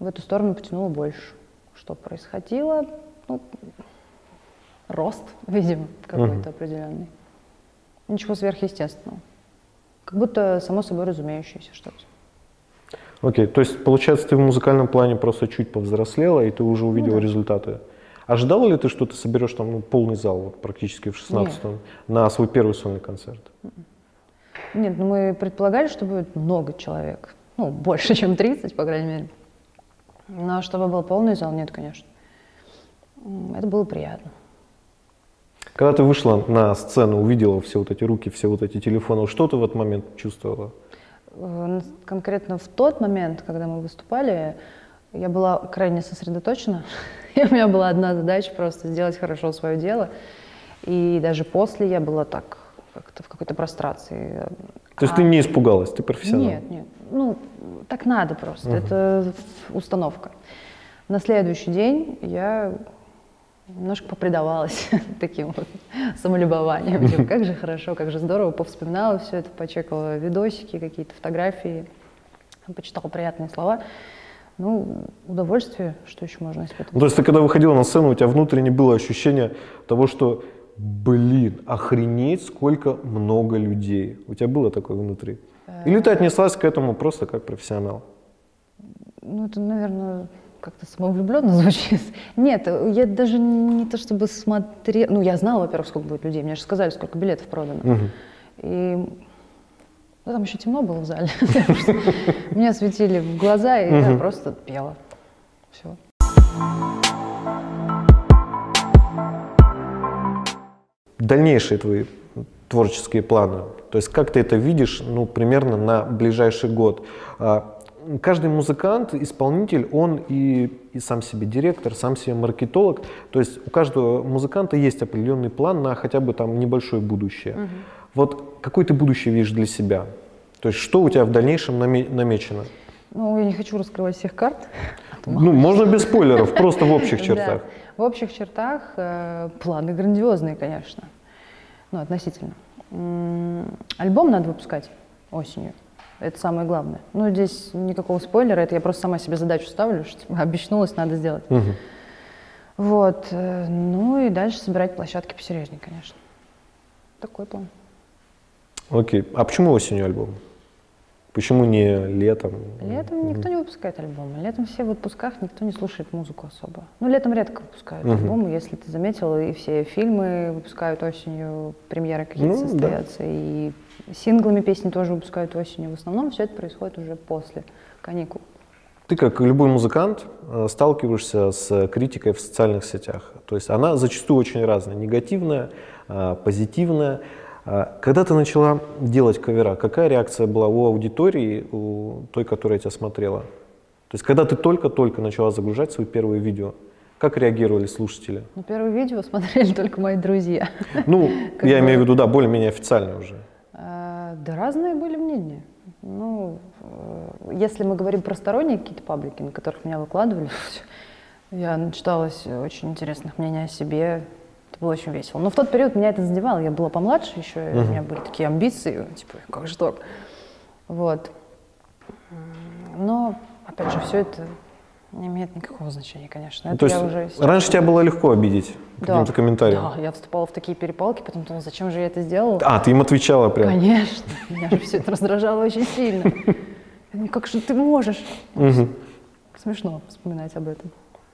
в 0.00 0.06
эту 0.06 0.20
сторону 0.20 0.54
потянуло 0.54 0.90
больше. 0.90 1.32
Что 1.74 1.94
происходило? 1.94 2.84
Ну, 3.26 3.40
рост, 4.88 5.24
видимо, 5.46 5.86
какой-то 6.06 6.34
uh-huh. 6.34 6.48
определенный. 6.50 7.06
Ничего 8.06 8.34
сверхъестественного. 8.34 9.18
Как 10.04 10.18
будто 10.18 10.60
само 10.60 10.82
собой 10.82 11.06
разумеющееся 11.06 11.72
что-то. 11.72 11.96
Окей, 13.22 13.46
okay. 13.46 13.48
то 13.48 13.62
есть, 13.62 13.82
получается, 13.82 14.28
ты 14.28 14.36
в 14.36 14.40
музыкальном 14.40 14.88
плане 14.88 15.16
просто 15.16 15.48
чуть 15.48 15.72
повзрослела, 15.72 16.44
и 16.44 16.50
ты 16.50 16.62
уже 16.62 16.84
увидела 16.84 17.14
ну, 17.14 17.20
да. 17.20 17.26
результаты. 17.26 17.78
Ожидала 18.26 18.68
ли 18.68 18.76
ты, 18.76 18.90
что 18.90 19.06
ты 19.06 19.14
соберешь 19.14 19.54
там 19.54 19.72
ну, 19.72 19.80
полный 19.80 20.16
зал 20.16 20.38
вот, 20.38 20.60
практически 20.60 21.08
в 21.08 21.16
16-м 21.16 21.78
на 22.08 22.28
свой 22.28 22.46
первый 22.46 22.74
сольный 22.74 23.00
концерт? 23.00 23.40
М-м. 23.62 23.86
Нет, 24.74 24.94
ну 24.96 25.08
мы 25.08 25.34
предполагали, 25.34 25.88
что 25.88 26.04
будет 26.04 26.34
много 26.34 26.72
человек. 26.72 27.34
Ну, 27.56 27.70
больше, 27.70 28.14
чем 28.14 28.36
30, 28.36 28.74
по 28.74 28.84
крайней 28.84 29.06
мере. 29.06 29.28
Но 30.28 30.62
чтобы 30.62 30.88
был 30.88 31.02
полный 31.02 31.34
зал, 31.34 31.52
нет, 31.52 31.70
конечно. 31.70 32.06
Это 33.56 33.66
было 33.66 33.84
приятно. 33.84 34.30
Когда 35.74 35.92
ты 35.92 36.02
вышла 36.02 36.42
на 36.48 36.74
сцену, 36.74 37.22
увидела 37.22 37.60
все 37.60 37.78
вот 37.78 37.90
эти 37.90 38.04
руки, 38.04 38.30
все 38.30 38.48
вот 38.48 38.62
эти 38.62 38.80
телефоны, 38.80 39.26
что 39.26 39.48
ты 39.48 39.56
в 39.56 39.64
этот 39.64 39.76
момент 39.76 40.16
чувствовала? 40.16 40.72
Э, 41.34 41.80
конкретно 42.04 42.58
в 42.58 42.68
тот 42.68 43.00
момент, 43.00 43.42
когда 43.42 43.66
мы 43.66 43.80
выступали, 43.80 44.56
я 45.12 45.28
была 45.28 45.58
крайне 45.58 46.02
сосредоточена. 46.02 46.84
И 47.34 47.42
у 47.42 47.52
меня 47.52 47.68
была 47.68 47.88
одна 47.88 48.14
задача 48.14 48.52
просто 48.52 48.88
сделать 48.88 49.16
хорошо 49.16 49.52
свое 49.52 49.76
дело. 49.76 50.10
И 50.84 51.20
даже 51.22 51.44
после 51.44 51.88
я 51.88 52.00
была 52.00 52.24
так 52.24 52.58
как-то 52.94 53.22
в 53.22 53.28
какой-то 53.28 53.54
прострации. 53.54 54.46
То 54.96 55.04
есть 55.04 55.12
а... 55.14 55.16
ты 55.16 55.22
не 55.22 55.40
испугалась, 55.40 55.90
ты 55.92 56.02
профессионал? 56.02 56.46
Нет, 56.46 56.70
нет. 56.70 56.86
Ну, 57.10 57.38
так 57.88 58.06
надо 58.06 58.34
просто. 58.34 58.68
Угу. 58.68 58.76
Это 58.76 59.32
установка. 59.70 60.30
На 61.08 61.18
следующий 61.18 61.70
день 61.70 62.18
я 62.22 62.72
немножко 63.68 64.08
попредавалась 64.08 64.88
таким 65.20 65.48
вот 65.48 65.66
самолюбованием. 66.16 67.06
Типа, 67.08 67.24
как 67.28 67.44
же 67.44 67.54
хорошо, 67.54 67.94
как 67.94 68.10
же 68.10 68.18
здорово. 68.18 68.50
Повспоминала 68.50 69.18
все 69.18 69.38
это, 69.38 69.50
почекала 69.50 70.18
видосики, 70.18 70.78
какие-то 70.78 71.14
фотографии, 71.14 71.86
почитала 72.74 73.08
приятные 73.08 73.48
слова. 73.48 73.82
Ну, 74.58 75.06
удовольствие, 75.26 75.96
что 76.06 76.24
еще 76.24 76.36
можно 76.40 76.64
испытывать. 76.64 76.92
Ну, 76.92 77.00
то 77.00 77.06
есть 77.06 77.16
ты 77.16 77.22
когда 77.22 77.40
выходила 77.40 77.74
на 77.74 77.84
сцену, 77.84 78.10
у 78.10 78.14
тебя 78.14 78.28
внутренне 78.28 78.70
было 78.70 78.94
ощущение 78.94 79.54
того, 79.88 80.06
что, 80.06 80.44
блин, 80.76 81.60
охренеть, 81.66 82.44
сколько 82.44 82.94
много 83.02 83.56
людей. 83.56 84.18
У 84.28 84.34
тебя 84.34 84.48
было 84.48 84.70
такое 84.70 84.96
внутри? 84.96 85.38
Или 85.84 86.00
ты 86.00 86.10
отнеслась 86.10 86.56
к 86.56 86.64
этому 86.64 86.94
просто 86.94 87.26
как 87.26 87.44
профессионал? 87.44 88.02
Ну, 89.20 89.46
это, 89.46 89.60
наверное, 89.60 90.28
как-то 90.60 90.86
самовлюбленно 90.86 91.52
звучит. 91.60 92.00
Нет, 92.36 92.66
я 92.66 93.06
даже 93.06 93.38
не 93.38 93.86
то 93.86 93.96
чтобы 93.96 94.26
смотрела... 94.26 95.12
Ну, 95.12 95.22
я 95.22 95.36
знала, 95.36 95.60
во-первых, 95.60 95.88
сколько 95.88 96.08
будет 96.08 96.24
людей. 96.24 96.42
Мне 96.42 96.54
же 96.54 96.62
сказали, 96.62 96.90
сколько 96.90 97.18
билетов 97.18 97.46
продано. 97.46 97.80
Угу. 97.80 98.00
И 98.58 99.08
ну, 100.24 100.32
там 100.32 100.42
еще 100.42 100.56
темно 100.56 100.82
было 100.82 101.00
в 101.00 101.04
зале. 101.04 101.28
Меня 102.52 102.72
светили 102.72 103.18
в 103.18 103.38
глаза, 103.38 103.80
и 103.80 103.90
я 103.90 104.16
просто 104.16 104.52
пела. 104.52 104.96
Все. 105.72 105.96
Дальнейшие 111.26 111.78
твои 111.78 112.04
творческие 112.68 113.22
планы? 113.22 113.62
То 113.90 113.96
есть 113.98 114.08
как 114.08 114.32
ты 114.32 114.40
это 114.40 114.56
видишь, 114.56 115.02
ну, 115.06 115.24
примерно 115.24 115.76
на 115.76 116.02
ближайший 116.02 116.68
год? 116.68 117.06
А, 117.38 117.78
каждый 118.20 118.50
музыкант, 118.50 119.14
исполнитель, 119.14 119.88
он 119.92 120.20
и, 120.28 120.72
и 120.92 120.98
сам 120.98 121.22
себе 121.22 121.46
директор, 121.46 121.94
сам 121.94 122.16
себе 122.16 122.34
маркетолог. 122.34 123.02
То 123.30 123.38
есть 123.38 123.64
у 123.64 123.70
каждого 123.70 124.22
музыканта 124.22 124.76
есть 124.76 125.00
определенный 125.02 125.50
план 125.50 125.82
на 125.82 125.94
хотя 125.94 126.18
бы 126.18 126.32
там 126.32 126.58
небольшое 126.58 127.00
будущее. 127.00 127.54
Угу. 127.54 127.68
Вот 128.14 128.58
какое 128.60 128.84
ты 128.84 128.92
будущее 128.92 129.32
видишь 129.32 129.52
для 129.52 129.66
себя? 129.66 130.06
То 130.58 130.68
есть 130.68 130.80
что 130.80 131.02
у 131.02 131.08
тебя 131.08 131.24
в 131.24 131.30
дальнейшем 131.30 131.78
намечено? 131.78 132.64
Ну, 133.14 133.38
я 133.38 133.44
не 133.44 133.52
хочу 133.52 133.76
раскрывать 133.76 134.16
всех 134.16 134.34
карт. 134.34 134.68
Ну, 135.26 135.52
можно 135.52 135.84
без 135.84 136.02
спойлеров, 136.02 136.54
просто 136.54 136.84
в 136.84 136.92
общих 136.92 137.20
чертах. 137.26 137.62
В 137.96 138.02
общих 138.02 138.32
чертах 138.32 138.94
э, 138.96 139.50
планы 139.60 139.92
грандиозные, 139.92 140.56
конечно. 140.56 141.04
Ну, 141.90 142.00
относительно. 142.00 142.52
Альбом 143.98 144.30
надо 144.30 144.48
выпускать 144.48 144.90
осенью. 145.30 145.74
Это 146.20 146.38
самое 146.38 146.66
главное. 146.66 147.00
Ну, 147.12 147.28
здесь 147.30 147.70
никакого 147.74 148.18
спойлера, 148.18 148.60
это 148.60 148.74
я 148.74 148.80
просто 148.80 149.02
сама 149.02 149.18
себе 149.18 149.36
задачу 149.36 149.66
ставлю, 149.66 150.04
что 150.08 150.34
обещнулась, 150.34 150.96
надо 150.96 151.16
сделать. 151.16 151.44
Угу. 151.50 151.74
Вот. 152.78 153.26
Э, 153.30 153.66
ну 153.68 154.26
и 154.26 154.30
дальше 154.30 154.58
собирать 154.58 154.96
площадки 154.96 155.34
посерьезнее, 155.34 155.80
конечно. 155.80 156.16
Такой 157.20 157.44
план. 157.44 157.68
Окей. 158.90 159.28
А 159.34 159.44
почему 159.44 159.72
осенью 159.72 160.06
альбом? 160.06 160.34
Почему 161.32 161.64
не 161.64 162.06
летом? 162.08 162.52
Летом 162.82 163.28
никто 163.30 163.48
не 163.48 163.56
выпускает 163.56 163.98
альбомы. 163.98 164.42
Летом 164.42 164.66
все 164.66 164.84
в 164.84 164.90
отпусках, 164.90 165.40
никто 165.40 165.64
не 165.64 165.72
слушает 165.72 166.12
музыку 166.12 166.48
особо. 166.48 166.84
Ну, 167.00 167.08
летом 167.08 167.32
редко 167.32 167.62
выпускают 167.62 168.04
угу. 168.04 168.14
альбомы, 168.14 168.50
если 168.50 168.76
ты 168.76 168.90
заметил, 168.90 169.38
и 169.38 169.52
все 169.54 169.84
фильмы 169.84 170.52
выпускают 170.52 171.02
осенью, 171.02 171.74
премьеры 171.88 172.26
какие-то 172.26 172.54
ну, 172.54 172.68
состоятся, 172.68 173.18
да. 173.20 173.24
и 173.26 173.72
синглами 174.14 174.60
песни 174.60 174.90
тоже 174.90 175.14
выпускают 175.14 175.56
осенью. 175.56 175.90
В 175.90 175.94
основном 175.94 176.32
все 176.32 176.42
это 176.44 176.54
происходит 176.54 176.98
уже 176.98 177.16
после 177.16 177.64
каникул. 178.02 178.42
Ты, 179.06 179.16
как 179.16 179.40
любой 179.40 179.68
музыкант, 179.68 180.26
э, 180.48 180.66
сталкиваешься 180.68 181.50
с 181.50 181.88
критикой 181.88 182.32
в 182.32 182.40
социальных 182.40 182.84
сетях. 182.84 183.32
То 183.46 183.56
есть 183.56 183.70
она 183.70 183.96
зачастую 183.96 184.38
очень 184.38 184.64
разная, 184.64 184.94
негативная, 184.94 185.70
э, 186.08 186.36
позитивная. 186.44 187.20
А 187.64 187.98
когда 188.00 188.24
ты 188.24 188.34
начала 188.34 188.80
делать 189.00 189.40
кавера, 189.40 189.76
какая 189.76 190.08
реакция 190.08 190.46
была 190.46 190.66
у 190.66 190.86
аудитории, 190.86 191.66
у 191.70 192.22
той, 192.32 192.44
которая 192.44 192.78
тебя 192.78 192.90
смотрела? 192.90 193.40
То 193.40 194.16
есть, 194.16 194.24
когда 194.24 194.44
ты 194.44 194.56
только-только 194.56 195.22
начала 195.22 195.50
загружать 195.50 195.92
свои 195.92 196.06
первые 196.06 196.40
видео, 196.40 196.74
как 197.18 197.36
реагировали 197.36 197.86
слушатели? 197.86 198.42
Ну, 198.56 198.64
первые 198.64 198.92
видео 198.92 199.22
смотрели 199.22 199.72
только 199.72 200.00
мои 200.00 200.16
друзья. 200.16 200.68
Ну, 201.06 201.30
я 201.62 201.78
имею 201.78 202.00
в 202.00 202.02
виду, 202.02 202.14
да, 202.16 202.26
более-менее 202.26 202.70
официальные 202.70 203.16
уже. 203.16 203.36
А, 203.72 204.34
да 204.44 204.56
разные 204.56 204.94
были 204.96 205.16
мнения. 205.16 205.62
Ну, 206.02 206.58
э, 206.80 207.52
если 207.54 207.84
мы 207.84 207.94
говорим 207.94 208.22
про 208.22 208.34
сторонние 208.34 208.76
какие-то 208.76 209.04
паблики, 209.04 209.40
на 209.40 209.52
которых 209.52 209.84
меня 209.84 210.00
выкладывали, 210.00 210.50
я 211.52 211.76
начиталась 211.76 212.44
очень 212.44 212.90
интересных 212.90 213.38
мнений 213.38 213.64
о 213.64 213.68
себе, 213.68 214.24
было 214.80 214.92
очень 214.92 215.12
весело. 215.12 215.40
Но 215.40 215.50
в 215.50 215.54
тот 215.54 215.70
период 215.70 215.94
меня 215.94 216.10
это 216.10 216.22
задевало. 216.22 216.58
Я 216.58 216.70
была 216.70 216.88
помладше 216.88 217.38
еще, 217.38 217.60
uh-huh. 217.60 217.84
у 217.84 217.90
меня 217.90 218.02
были 218.02 218.20
такие 218.20 218.46
амбиции, 218.46 219.06
типа, 219.14 219.38
как 219.50 219.66
же 219.66 219.76
так? 219.76 219.96
Вот. 220.88 221.30
Но, 222.96 223.36
опять 223.66 223.92
же, 223.92 224.00
все 224.00 224.18
это 224.18 224.46
не 225.12 225.26
имеет 225.26 225.54
никакого 225.54 225.90
значения, 225.90 226.28
конечно. 226.28 226.68
Это 226.68 226.78
То 226.78 226.86
есть 226.86 227.02
уже 227.02 227.30
раньше 227.38 227.68
тебя 227.68 227.82
было 227.82 228.00
легко 228.00 228.30
обидеть 228.30 228.74
да. 228.98 229.06
каким-то 229.06 229.32
комментарием? 229.32 229.80
Да, 229.80 230.00
я 230.00 230.12
вступала 230.12 230.46
в 230.46 230.52
такие 230.52 230.74
переполки, 230.74 231.22
потом 231.22 231.42
думала, 231.44 231.62
зачем 231.62 231.90
же 231.90 232.00
я 232.00 232.06
это 232.06 232.22
сделала? 232.22 232.60
А, 232.62 232.80
ты 232.80 232.90
им 232.90 233.00
отвечала 233.00 233.48
прям? 233.50 233.68
Конечно, 233.68 234.24
меня 234.48 234.70
же 234.70 234.78
все 234.78 234.98
это 234.98 235.10
раздражало 235.10 235.64
очень 235.64 235.86
сильно. 235.86 236.30
Ну 237.12 237.28
как 237.28 237.46
же 237.46 237.60
ты 237.60 237.74
можешь? 237.74 238.24
Смешно 239.58 240.00
вспоминать 240.08 240.56
об 240.56 240.68
этом. 240.68 240.90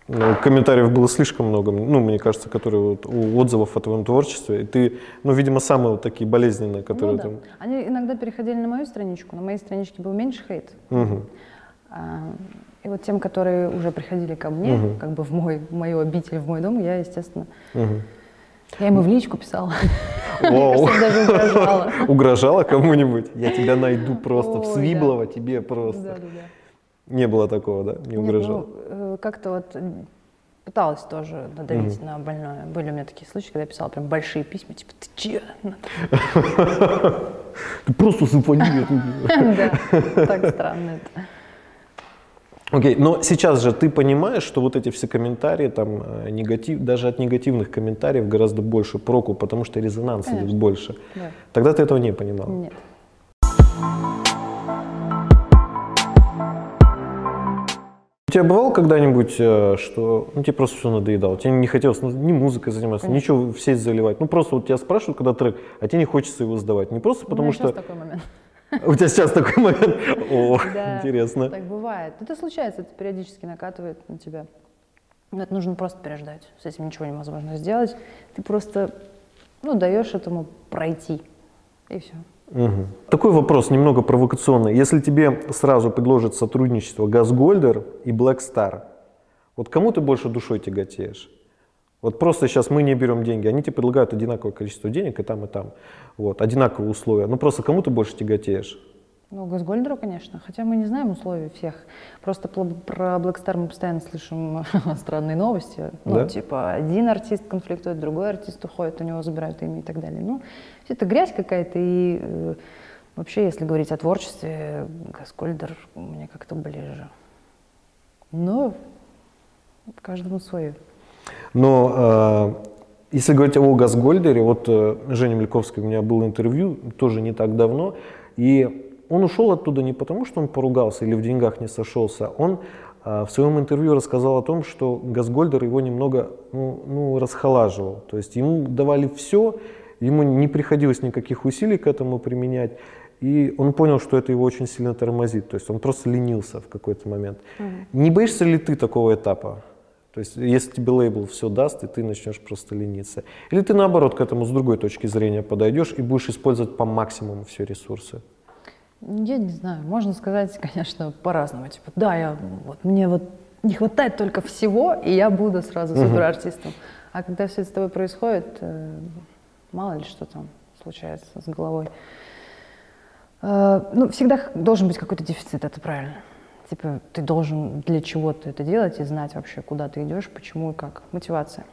Ну, 0.08 0.34
комментариев 0.42 0.90
было 0.90 1.06
слишком 1.06 1.46
много, 1.48 1.70
ну, 1.70 2.00
мне 2.00 2.18
кажется, 2.18 2.48
которые 2.48 2.82
вот, 2.82 3.04
у 3.04 3.38
отзывов 3.38 3.76
о 3.76 3.80
твоем 3.80 4.06
творчестве. 4.06 4.62
И 4.62 4.64
ты, 4.64 4.98
ну, 5.22 5.32
видимо, 5.32 5.60
самые 5.60 5.92
вот 5.92 6.02
такие 6.02 6.26
болезненные, 6.26 6.82
которые 6.82 7.16
ну, 7.16 7.22
да. 7.22 7.22
там... 7.24 7.38
Они 7.58 7.86
иногда 7.86 8.16
переходили 8.16 8.54
на 8.54 8.68
мою 8.68 8.86
страничку, 8.86 9.36
на 9.36 9.42
моей 9.42 9.58
страничке 9.58 10.00
был 10.00 10.14
меньше 10.14 10.42
хейт. 10.48 10.70
Мгм. 10.88 11.26
А, 11.90 12.20
и 12.84 12.88
вот 12.88 13.02
тем, 13.02 13.20
которые 13.20 13.68
уже 13.68 13.92
приходили 13.92 14.34
ко 14.34 14.48
мне, 14.48 14.72
Мгм. 14.72 14.98
как 14.98 15.10
бы 15.10 15.24
в, 15.24 15.30
мой, 15.30 15.60
в 15.70 15.74
мою 15.74 15.98
обитель, 15.98 16.38
в 16.38 16.46
мой 16.48 16.62
дом, 16.62 16.82
я, 16.82 16.96
естественно, 16.96 17.46
Мгм. 17.74 18.02
я 18.78 18.86
ему 18.86 19.02
в 19.02 19.08
личку 19.08 19.36
писала. 19.36 19.74
Вау. 20.40 20.88
даже 21.00 21.30
угрожала. 21.30 21.92
Угрожала 22.08 22.62
кому-нибудь? 22.62 23.26
Я 23.34 23.50
тебя 23.50 23.76
найду 23.76 24.14
просто, 24.14 24.52
Ой, 24.52 24.60
в 24.60 24.64
да. 24.68 24.72
Свиблово 24.72 25.26
тебе 25.26 25.60
просто. 25.60 26.02
Да, 26.02 26.14
да, 26.14 26.20
да. 26.20 26.57
Не 27.08 27.26
было 27.26 27.48
такого, 27.48 27.84
да? 27.84 27.92
Не 28.06 28.16
Нет, 28.16 28.18
угрожал? 28.18 28.58
ну, 28.58 29.14
э, 29.14 29.16
как-то 29.20 29.50
вот 29.50 29.76
пыталась 30.64 31.00
тоже 31.02 31.48
надавить 31.56 32.02
на 32.02 32.18
больное. 32.18 32.66
Были 32.66 32.90
у 32.90 32.92
меня 32.92 33.04
такие 33.04 33.26
случаи, 33.26 33.48
когда 33.48 33.60
я 33.60 33.66
писала 33.66 33.88
прям 33.88 34.06
большие 34.06 34.44
письма, 34.44 34.74
типа, 34.74 34.92
ты 35.00 35.08
че? 35.16 35.42
Ты 37.86 37.94
просто 37.94 38.26
симфония. 38.26 38.86
Да, 39.56 40.26
так 40.26 40.50
странно 40.50 40.90
это. 40.90 41.26
Окей, 42.70 42.96
но 42.96 43.22
сейчас 43.22 43.62
же 43.62 43.72
ты 43.72 43.88
понимаешь, 43.88 44.42
что 44.42 44.60
вот 44.60 44.76
эти 44.76 44.90
все 44.90 45.08
комментарии, 45.08 45.68
там, 45.68 46.02
э, 46.04 46.30
негатив, 46.30 46.80
даже 46.80 47.08
от 47.08 47.18
негативных 47.18 47.70
комментариев 47.70 48.28
гораздо 48.28 48.60
больше 48.60 48.98
проку, 48.98 49.32
потому 49.32 49.64
что 49.64 49.80
резонанс 49.80 50.26
идет 50.26 50.38
Конечно. 50.40 50.58
больше. 50.58 50.96
Да. 51.14 51.30
Тогда 51.54 51.72
ты 51.72 51.82
этого 51.82 51.98
не 51.98 52.12
понимал. 52.12 52.48
Нет. 52.48 52.72
У 58.28 58.30
тебя 58.30 58.44
бывало 58.44 58.75
когда-нибудь, 58.75 59.37
э, 59.38 59.76
что 59.78 60.30
ну, 60.35 60.42
тебе 60.42 60.52
просто 60.52 60.76
все 60.76 60.90
надоедало, 60.90 61.38
тебе 61.38 61.54
не 61.54 61.66
хотелось 61.66 62.02
ну, 62.02 62.11
ни 62.11 62.30
музыкой 62.30 62.75
заниматься, 62.75 63.06
Конечно. 63.06 63.25
ничего 63.25 63.52
в 63.52 63.58
сеть 63.58 63.78
заливать. 63.78 64.20
Ну 64.20 64.28
просто 64.28 64.56
вот 64.56 64.66
тебя 64.66 64.76
спрашивают, 64.76 65.16
когда 65.16 65.32
трек, 65.32 65.56
а 65.80 65.88
тебе 65.88 66.00
не 66.00 66.04
хочется 66.04 66.44
его 66.44 66.58
сдавать. 66.58 66.90
Не 66.90 67.00
просто 67.00 67.25
У 67.25 67.30
потому 67.30 67.49
меня 67.49 67.54
что... 67.54 67.68
сейчас 67.68 67.76
такой 67.76 67.97
момент. 67.97 68.23
У 68.85 68.94
тебя 68.94 69.08
сейчас 69.08 69.32
такой 69.32 69.62
момент. 69.62 69.97
О, 70.30 70.58
Да, 70.75 70.99
интересно. 70.99 71.49
Так 71.49 71.62
бывает. 71.62 72.12
Это 72.20 72.37
случается, 72.37 72.82
это 72.82 72.94
периодически 72.94 73.47
накатывает 73.47 74.06
на 74.11 74.18
тебя. 74.18 74.44
Но 75.30 75.42
это 75.42 75.54
нужно 75.54 75.75
просто 75.75 75.99
переждать. 76.02 76.47
С 76.62 76.66
этим 76.66 76.85
ничего 76.85 77.06
невозможно 77.06 77.56
сделать. 77.56 77.97
Ты 78.35 78.42
просто 78.42 78.94
ну, 79.62 79.73
даешь 79.75 80.12
этому 80.12 80.44
пройти. 80.68 81.23
И 81.88 81.99
все. 81.99 82.12
Мгм. 82.50 82.88
Такой 83.11 83.33
вопрос 83.33 83.71
немного 83.71 84.02
провокационный. 84.02 84.75
Если 84.75 85.00
тебе 85.00 85.43
сразу 85.50 85.90
предложат 85.90 86.35
сотрудничество 86.35 87.07
Газгольдер 87.07 87.85
и 88.05 88.11
Black 88.11 88.38
Star, 88.38 88.85
вот 89.57 89.69
кому 89.69 89.93
ты 89.93 90.00
больше 90.00 90.28
душой 90.28 90.59
тяготеешь? 90.59 91.31
Вот 92.00 92.19
просто 92.19 92.47
сейчас 92.49 92.71
мы 92.71 92.83
не 92.83 92.95
берем 92.95 93.25
деньги, 93.25 93.49
они 93.49 93.62
тебе 93.62 93.73
предлагают 93.73 94.12
одинаковое 94.12 94.52
количество 94.52 94.88
денег 94.88 95.19
и 95.19 95.23
там, 95.23 95.45
и 95.45 95.49
там. 95.49 95.73
Вот, 96.17 96.40
одинаковые 96.40 96.90
условия. 96.90 97.26
Ну 97.26 97.37
просто 97.37 97.62
кому 97.62 97.83
ты 97.83 97.90
больше 97.90 98.17
тяготеешь? 98.17 98.78
Ну, 99.30 99.44
Газгольдеру, 99.44 99.99
конечно. 99.99 100.40
Хотя 100.47 100.64
мы 100.64 100.76
не 100.76 100.87
знаем 100.87 101.11
условий 101.11 101.50
всех. 101.50 101.75
Просто 102.23 102.49
про 102.49 103.16
Black 103.16 103.44
Star 103.44 103.58
мы 103.58 103.68
постоянно 103.68 104.00
слышим 104.00 104.64
странные 104.97 105.37
новости. 105.37 105.90
Ну, 106.06 106.14
Да? 106.14 106.26
типа, 106.26 106.73
один 106.73 107.08
артист 107.08 107.47
конфликтует, 107.47 108.00
другой 108.00 108.30
артист 108.30 108.64
уходит, 108.64 109.02
у 109.02 109.04
него 109.04 109.23
забирают 109.23 109.62
имя 109.62 109.80
и 109.80 109.82
так 109.82 110.00
далее. 110.00 110.23
Ну, 110.23 110.40
все 110.85 110.94
это 110.94 111.04
грязь 111.04 111.30
какая-то. 111.37 111.78
И 111.78 112.18
э, 112.23 112.54
вообще, 113.16 113.44
если 113.44 113.66
говорить 113.66 113.92
о 113.92 113.99
творчестве, 113.99 114.87
Газгольдер 115.18 115.76
мне 115.94 116.26
как-то 116.32 116.54
ближе. 116.54 117.11
Но 118.32 118.73
каждому 120.00 120.40
свое. 120.40 120.75
Но 121.52 122.56
э, 123.12 123.16
если 123.16 123.35
говорить 123.35 123.58
о 123.58 123.75
Газгольдере, 123.75 124.40
вот 124.40 124.64
э, 124.68 124.97
Женя 125.08 125.35
Мельковский 125.35 125.82
у 125.82 125.85
меня 125.85 126.00
было 126.00 126.25
интервью, 126.25 126.76
тоже 126.97 127.20
не 127.20 127.35
так 127.35 127.56
давно, 127.56 127.94
и 128.38 128.87
он 129.08 129.24
ушел 129.24 129.50
оттуда 129.52 129.82
не 129.82 129.92
потому, 129.92 130.24
что 130.24 130.40
он 130.40 130.48
поругался 130.48 131.04
или 131.04 131.14
в 131.14 131.22
деньгах 131.22 131.60
не 131.60 131.68
сошелся, 131.68 132.28
он 132.28 132.60
э, 133.04 133.24
в 133.24 133.30
своем 133.30 133.58
интервью 133.58 133.94
рассказал 133.94 134.38
о 134.38 134.42
том, 134.42 134.62
что 134.62 134.96
Газгольдер 134.96 135.64
его 135.64 135.80
немного 135.80 136.30
ну, 136.52 136.82
ну, 136.86 137.18
расхолаживал, 137.18 138.02
то 138.10 138.16
есть 138.16 138.36
ему 138.36 138.66
давали 138.68 139.08
все, 139.08 139.58
ему 140.00 140.23
не 140.23 140.49
приходилось 140.49 141.02
никаких 141.02 141.44
усилий 141.44 141.78
к 141.78 141.86
этому 141.86 142.18
применять, 142.18 142.73
и 143.21 143.54
он 143.58 143.73
понял, 143.73 143.99
что 143.99 144.16
это 144.16 144.32
его 144.32 144.44
очень 144.44 144.66
сильно 144.66 144.94
тормозит, 144.94 145.49
то 145.49 145.56
есть 145.56 145.71
он 145.71 145.80
просто 145.80 146.10
ленился 146.10 146.60
в 146.60 146.68
какой-то 146.68 147.08
момент. 147.08 147.38
Не 147.92 148.10
боишься 148.10 148.44
ли 148.44 148.58
ты 148.58 148.76
такого 148.76 149.14
этапа? 149.14 149.64
То 150.14 150.21
есть, 150.21 150.36
если 150.36 150.73
тебе 150.73 150.90
лейбл 150.90 151.26
все 151.26 151.49
даст, 151.49 151.84
и 151.84 151.86
ты 151.86 152.02
начнешь 152.02 152.40
просто 152.40 152.75
лениться. 152.75 153.23
Или 153.52 153.60
ты 153.60 153.75
наоборот 153.75 154.16
к 154.16 154.21
этому 154.21 154.44
с 154.44 154.50
другой 154.50 154.76
точки 154.76 155.06
зрения 155.06 155.42
подойдешь 155.42 155.94
и 155.97 156.02
будешь 156.02 156.28
использовать 156.28 156.76
по 156.76 156.84
максимуму 156.84 157.44
все 157.44 157.64
ресурсы. 157.64 158.21
Я 159.00 159.39
не 159.39 159.50
знаю, 159.50 159.82
можно 159.84 160.13
сказать, 160.13 160.58
конечно, 160.73 161.11
по-разному. 161.11 161.69
Типа, 161.69 161.93
да, 161.97 162.17
я, 162.17 162.37
вот, 162.65 162.84
мне 162.84 163.08
вот 163.08 163.23
не 163.63 163.75
хватает 163.75 164.17
только 164.17 164.41
всего, 164.41 164.95
и 164.95 165.13
я 165.13 165.30
буду 165.30 165.63
сразу 165.63 165.97
суперартистом. 165.97 166.73
А 167.13 167.23
когда 167.23 167.47
все 167.47 167.63
это 167.63 167.71
с 167.71 167.73
тобой 167.73 167.89
происходит, 167.89 168.58
э, 168.61 168.99
мало 169.73 169.95
ли 169.95 170.04
что 170.04 170.25
там 170.25 170.49
случается 170.82 171.26
с 171.41 171.49
головой. 171.49 171.89
Э, 173.43 173.82
ну, 173.93 174.08
всегда 174.11 174.50
должен 174.54 174.89
быть 174.89 174.99
какой-то 174.99 175.25
дефицит, 175.25 175.65
это 175.65 175.80
правильно. 175.80 176.15
Типа, 176.71 177.00
ты 177.13 177.23
должен 177.23 177.80
для 177.80 178.02
чего-то 178.02 178.50
это 178.50 178.63
делать 178.63 179.00
и 179.00 179.04
знать 179.04 179.34
вообще, 179.34 179.63
куда 179.63 179.89
ты 179.89 180.02
идешь, 180.02 180.28
почему 180.28 180.73
и 180.73 180.75
как. 180.75 181.02
Мотивация. 181.13 181.65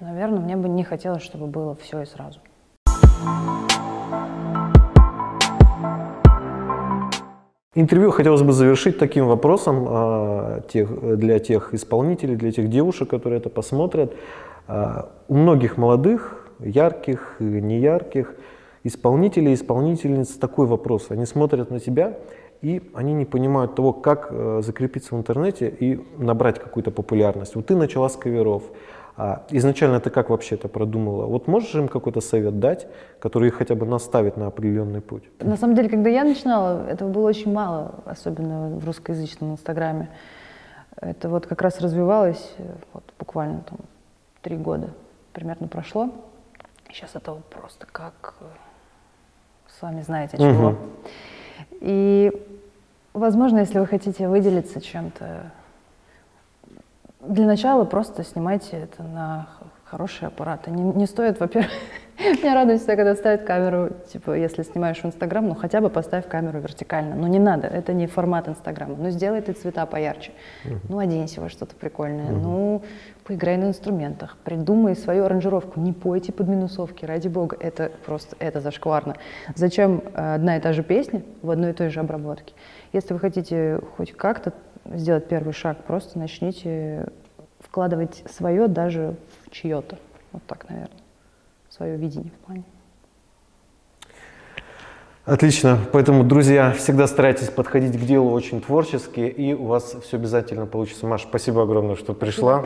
Наверное, 0.00 0.40
мне 0.40 0.56
бы 0.56 0.68
не 0.68 0.84
хотелось, 0.84 1.22
чтобы 1.22 1.46
было 1.46 1.74
все 1.74 2.02
и 2.02 2.04
сразу. 2.04 2.40
Интервью 7.78 8.10
хотелось 8.10 8.40
бы 8.40 8.52
завершить 8.52 8.98
таким 8.98 9.26
вопросом 9.26 9.86
а, 9.86 10.62
для 10.72 11.38
тех 11.38 11.74
исполнителей, 11.74 12.34
для 12.34 12.50
тех 12.50 12.70
девушек, 12.70 13.10
которые 13.10 13.38
это 13.38 13.50
посмотрят. 13.50 14.14
А, 14.66 15.10
у 15.28 15.36
многих 15.36 15.76
молодых, 15.76 16.48
ярких, 16.58 17.36
неярких 17.38 18.34
исполнителей 18.82 19.52
исполнительниц 19.52 20.38
такой 20.38 20.66
вопрос. 20.66 21.10
Они 21.10 21.26
смотрят 21.26 21.70
на 21.70 21.78
тебя, 21.78 22.16
и 22.62 22.80
они 22.94 23.12
не 23.12 23.26
понимают 23.26 23.74
того, 23.74 23.92
как 23.92 24.28
э, 24.30 24.62
закрепиться 24.64 25.14
в 25.14 25.18
интернете 25.18 25.68
и 25.68 26.00
набрать 26.16 26.58
какую-то 26.58 26.90
популярность. 26.90 27.56
Вот 27.56 27.66
ты 27.66 27.76
начала 27.76 28.08
с 28.08 28.16
каверов. 28.16 28.62
А 29.16 29.46
изначально 29.50 29.98
ты 30.00 30.10
как 30.10 30.28
вообще 30.28 30.56
это 30.56 30.68
продумала? 30.68 31.24
Вот 31.24 31.48
можешь 31.48 31.74
им 31.74 31.88
какой-то 31.88 32.20
совет 32.20 32.60
дать, 32.60 32.86
который 33.18 33.48
их 33.48 33.54
хотя 33.54 33.74
бы 33.74 33.86
наставит 33.86 34.36
на 34.36 34.46
определенный 34.46 35.00
путь? 35.00 35.24
На 35.40 35.56
самом 35.56 35.74
деле, 35.74 35.88
когда 35.88 36.10
я 36.10 36.22
начинала, 36.22 36.86
этого 36.86 37.10
было 37.10 37.28
очень 37.28 37.52
мало, 37.52 37.94
особенно 38.04 38.76
в 38.76 38.84
русскоязычном 38.84 39.52
инстаграме. 39.52 40.10
Это 41.00 41.30
вот 41.30 41.46
как 41.46 41.62
раз 41.62 41.80
развивалось 41.80 42.54
вот, 42.92 43.04
буквально 43.18 43.60
там 43.60 43.78
три 44.42 44.56
года 44.56 44.90
примерно 45.32 45.66
прошло. 45.66 46.10
Сейчас 46.90 47.16
этого 47.16 47.40
просто 47.50 47.86
как 47.90 48.34
э, 48.40 48.44
сами 49.80 50.02
знаете 50.02 50.36
чего. 50.36 50.70
Мгм. 50.70 50.78
И, 51.80 52.32
возможно, 53.12 53.58
если 53.60 53.78
вы 53.78 53.86
хотите 53.86 54.28
выделиться 54.28 54.80
чем-то, 54.80 55.52
для 57.28 57.46
начала 57.46 57.84
просто 57.84 58.24
снимайте 58.24 58.76
это 58.78 59.02
на 59.02 59.48
х- 59.58 59.66
хорошие 59.84 60.28
аппараты. 60.28 60.70
Не, 60.70 60.82
не 60.82 61.06
стоит, 61.06 61.38
во-первых, 61.40 61.70
меня 62.18 62.54
радует 62.54 62.78
всегда, 62.80 62.96
когда 62.96 63.14
ставят 63.14 63.42
камеру, 63.44 63.90
типа, 64.12 64.32
если 64.32 64.62
снимаешь 64.62 64.98
в 65.00 65.04
Инстаграм, 65.04 65.46
ну 65.46 65.54
хотя 65.54 65.80
бы 65.80 65.90
поставь 65.90 66.28
камеру 66.28 66.58
вертикально. 66.60 67.14
Ну 67.14 67.26
не 67.28 67.38
надо, 67.38 67.66
это 67.68 67.92
не 67.92 68.06
формат 68.06 68.48
Инстаграма. 68.48 68.96
Ну 68.98 69.10
сделай 69.10 69.40
ты 69.42 69.52
цвета 69.52 69.86
поярче. 69.86 70.32
Ну 70.88 70.98
оденься 70.98 71.40
во 71.40 71.48
что-то 71.48 71.76
прикольное. 71.76 72.30
Ну 72.30 72.82
поиграй 73.24 73.56
на 73.56 73.66
инструментах, 73.66 74.36
придумай 74.44 74.96
свою 74.96 75.24
аранжировку. 75.24 75.80
Не 75.80 75.92
пойте 75.92 76.32
под 76.32 76.48
минусовки, 76.48 77.04
ради 77.04 77.28
бога. 77.28 77.56
Это 77.60 77.90
просто, 78.04 78.36
это 78.38 78.60
зашкварно. 78.60 79.14
Зачем 79.54 80.02
э, 80.14 80.34
одна 80.34 80.56
и 80.56 80.60
та 80.60 80.72
же 80.72 80.82
песня 80.82 81.22
в 81.42 81.50
одной 81.50 81.70
и 81.70 81.74
той 81.74 81.90
же 81.90 82.00
обработке? 82.00 82.54
Если 82.92 83.12
вы 83.14 83.20
хотите 83.20 83.80
хоть 83.96 84.12
как-то 84.12 84.52
сделать 84.94 85.28
первый 85.28 85.52
шаг, 85.52 85.84
просто 85.84 86.18
начните 86.18 87.08
вкладывать 87.60 88.22
свое 88.30 88.68
даже 88.68 89.16
в 89.44 89.50
чье-то. 89.50 89.98
Вот 90.32 90.42
так, 90.46 90.68
наверное. 90.68 90.98
Свое 91.70 91.96
видение 91.96 92.30
в 92.30 92.46
плане. 92.46 92.64
Отлично. 95.24 95.78
Поэтому, 95.92 96.22
друзья, 96.22 96.70
всегда 96.70 97.06
старайтесь 97.08 97.48
подходить 97.48 98.00
к 98.00 98.04
делу 98.04 98.30
очень 98.30 98.60
творчески, 98.60 99.20
и 99.20 99.52
у 99.54 99.64
вас 99.64 99.96
все 100.04 100.16
обязательно 100.16 100.66
получится. 100.66 101.06
Маш, 101.06 101.22
спасибо 101.22 101.64
огромное, 101.64 101.96
что 101.96 102.14
пришла. 102.14 102.64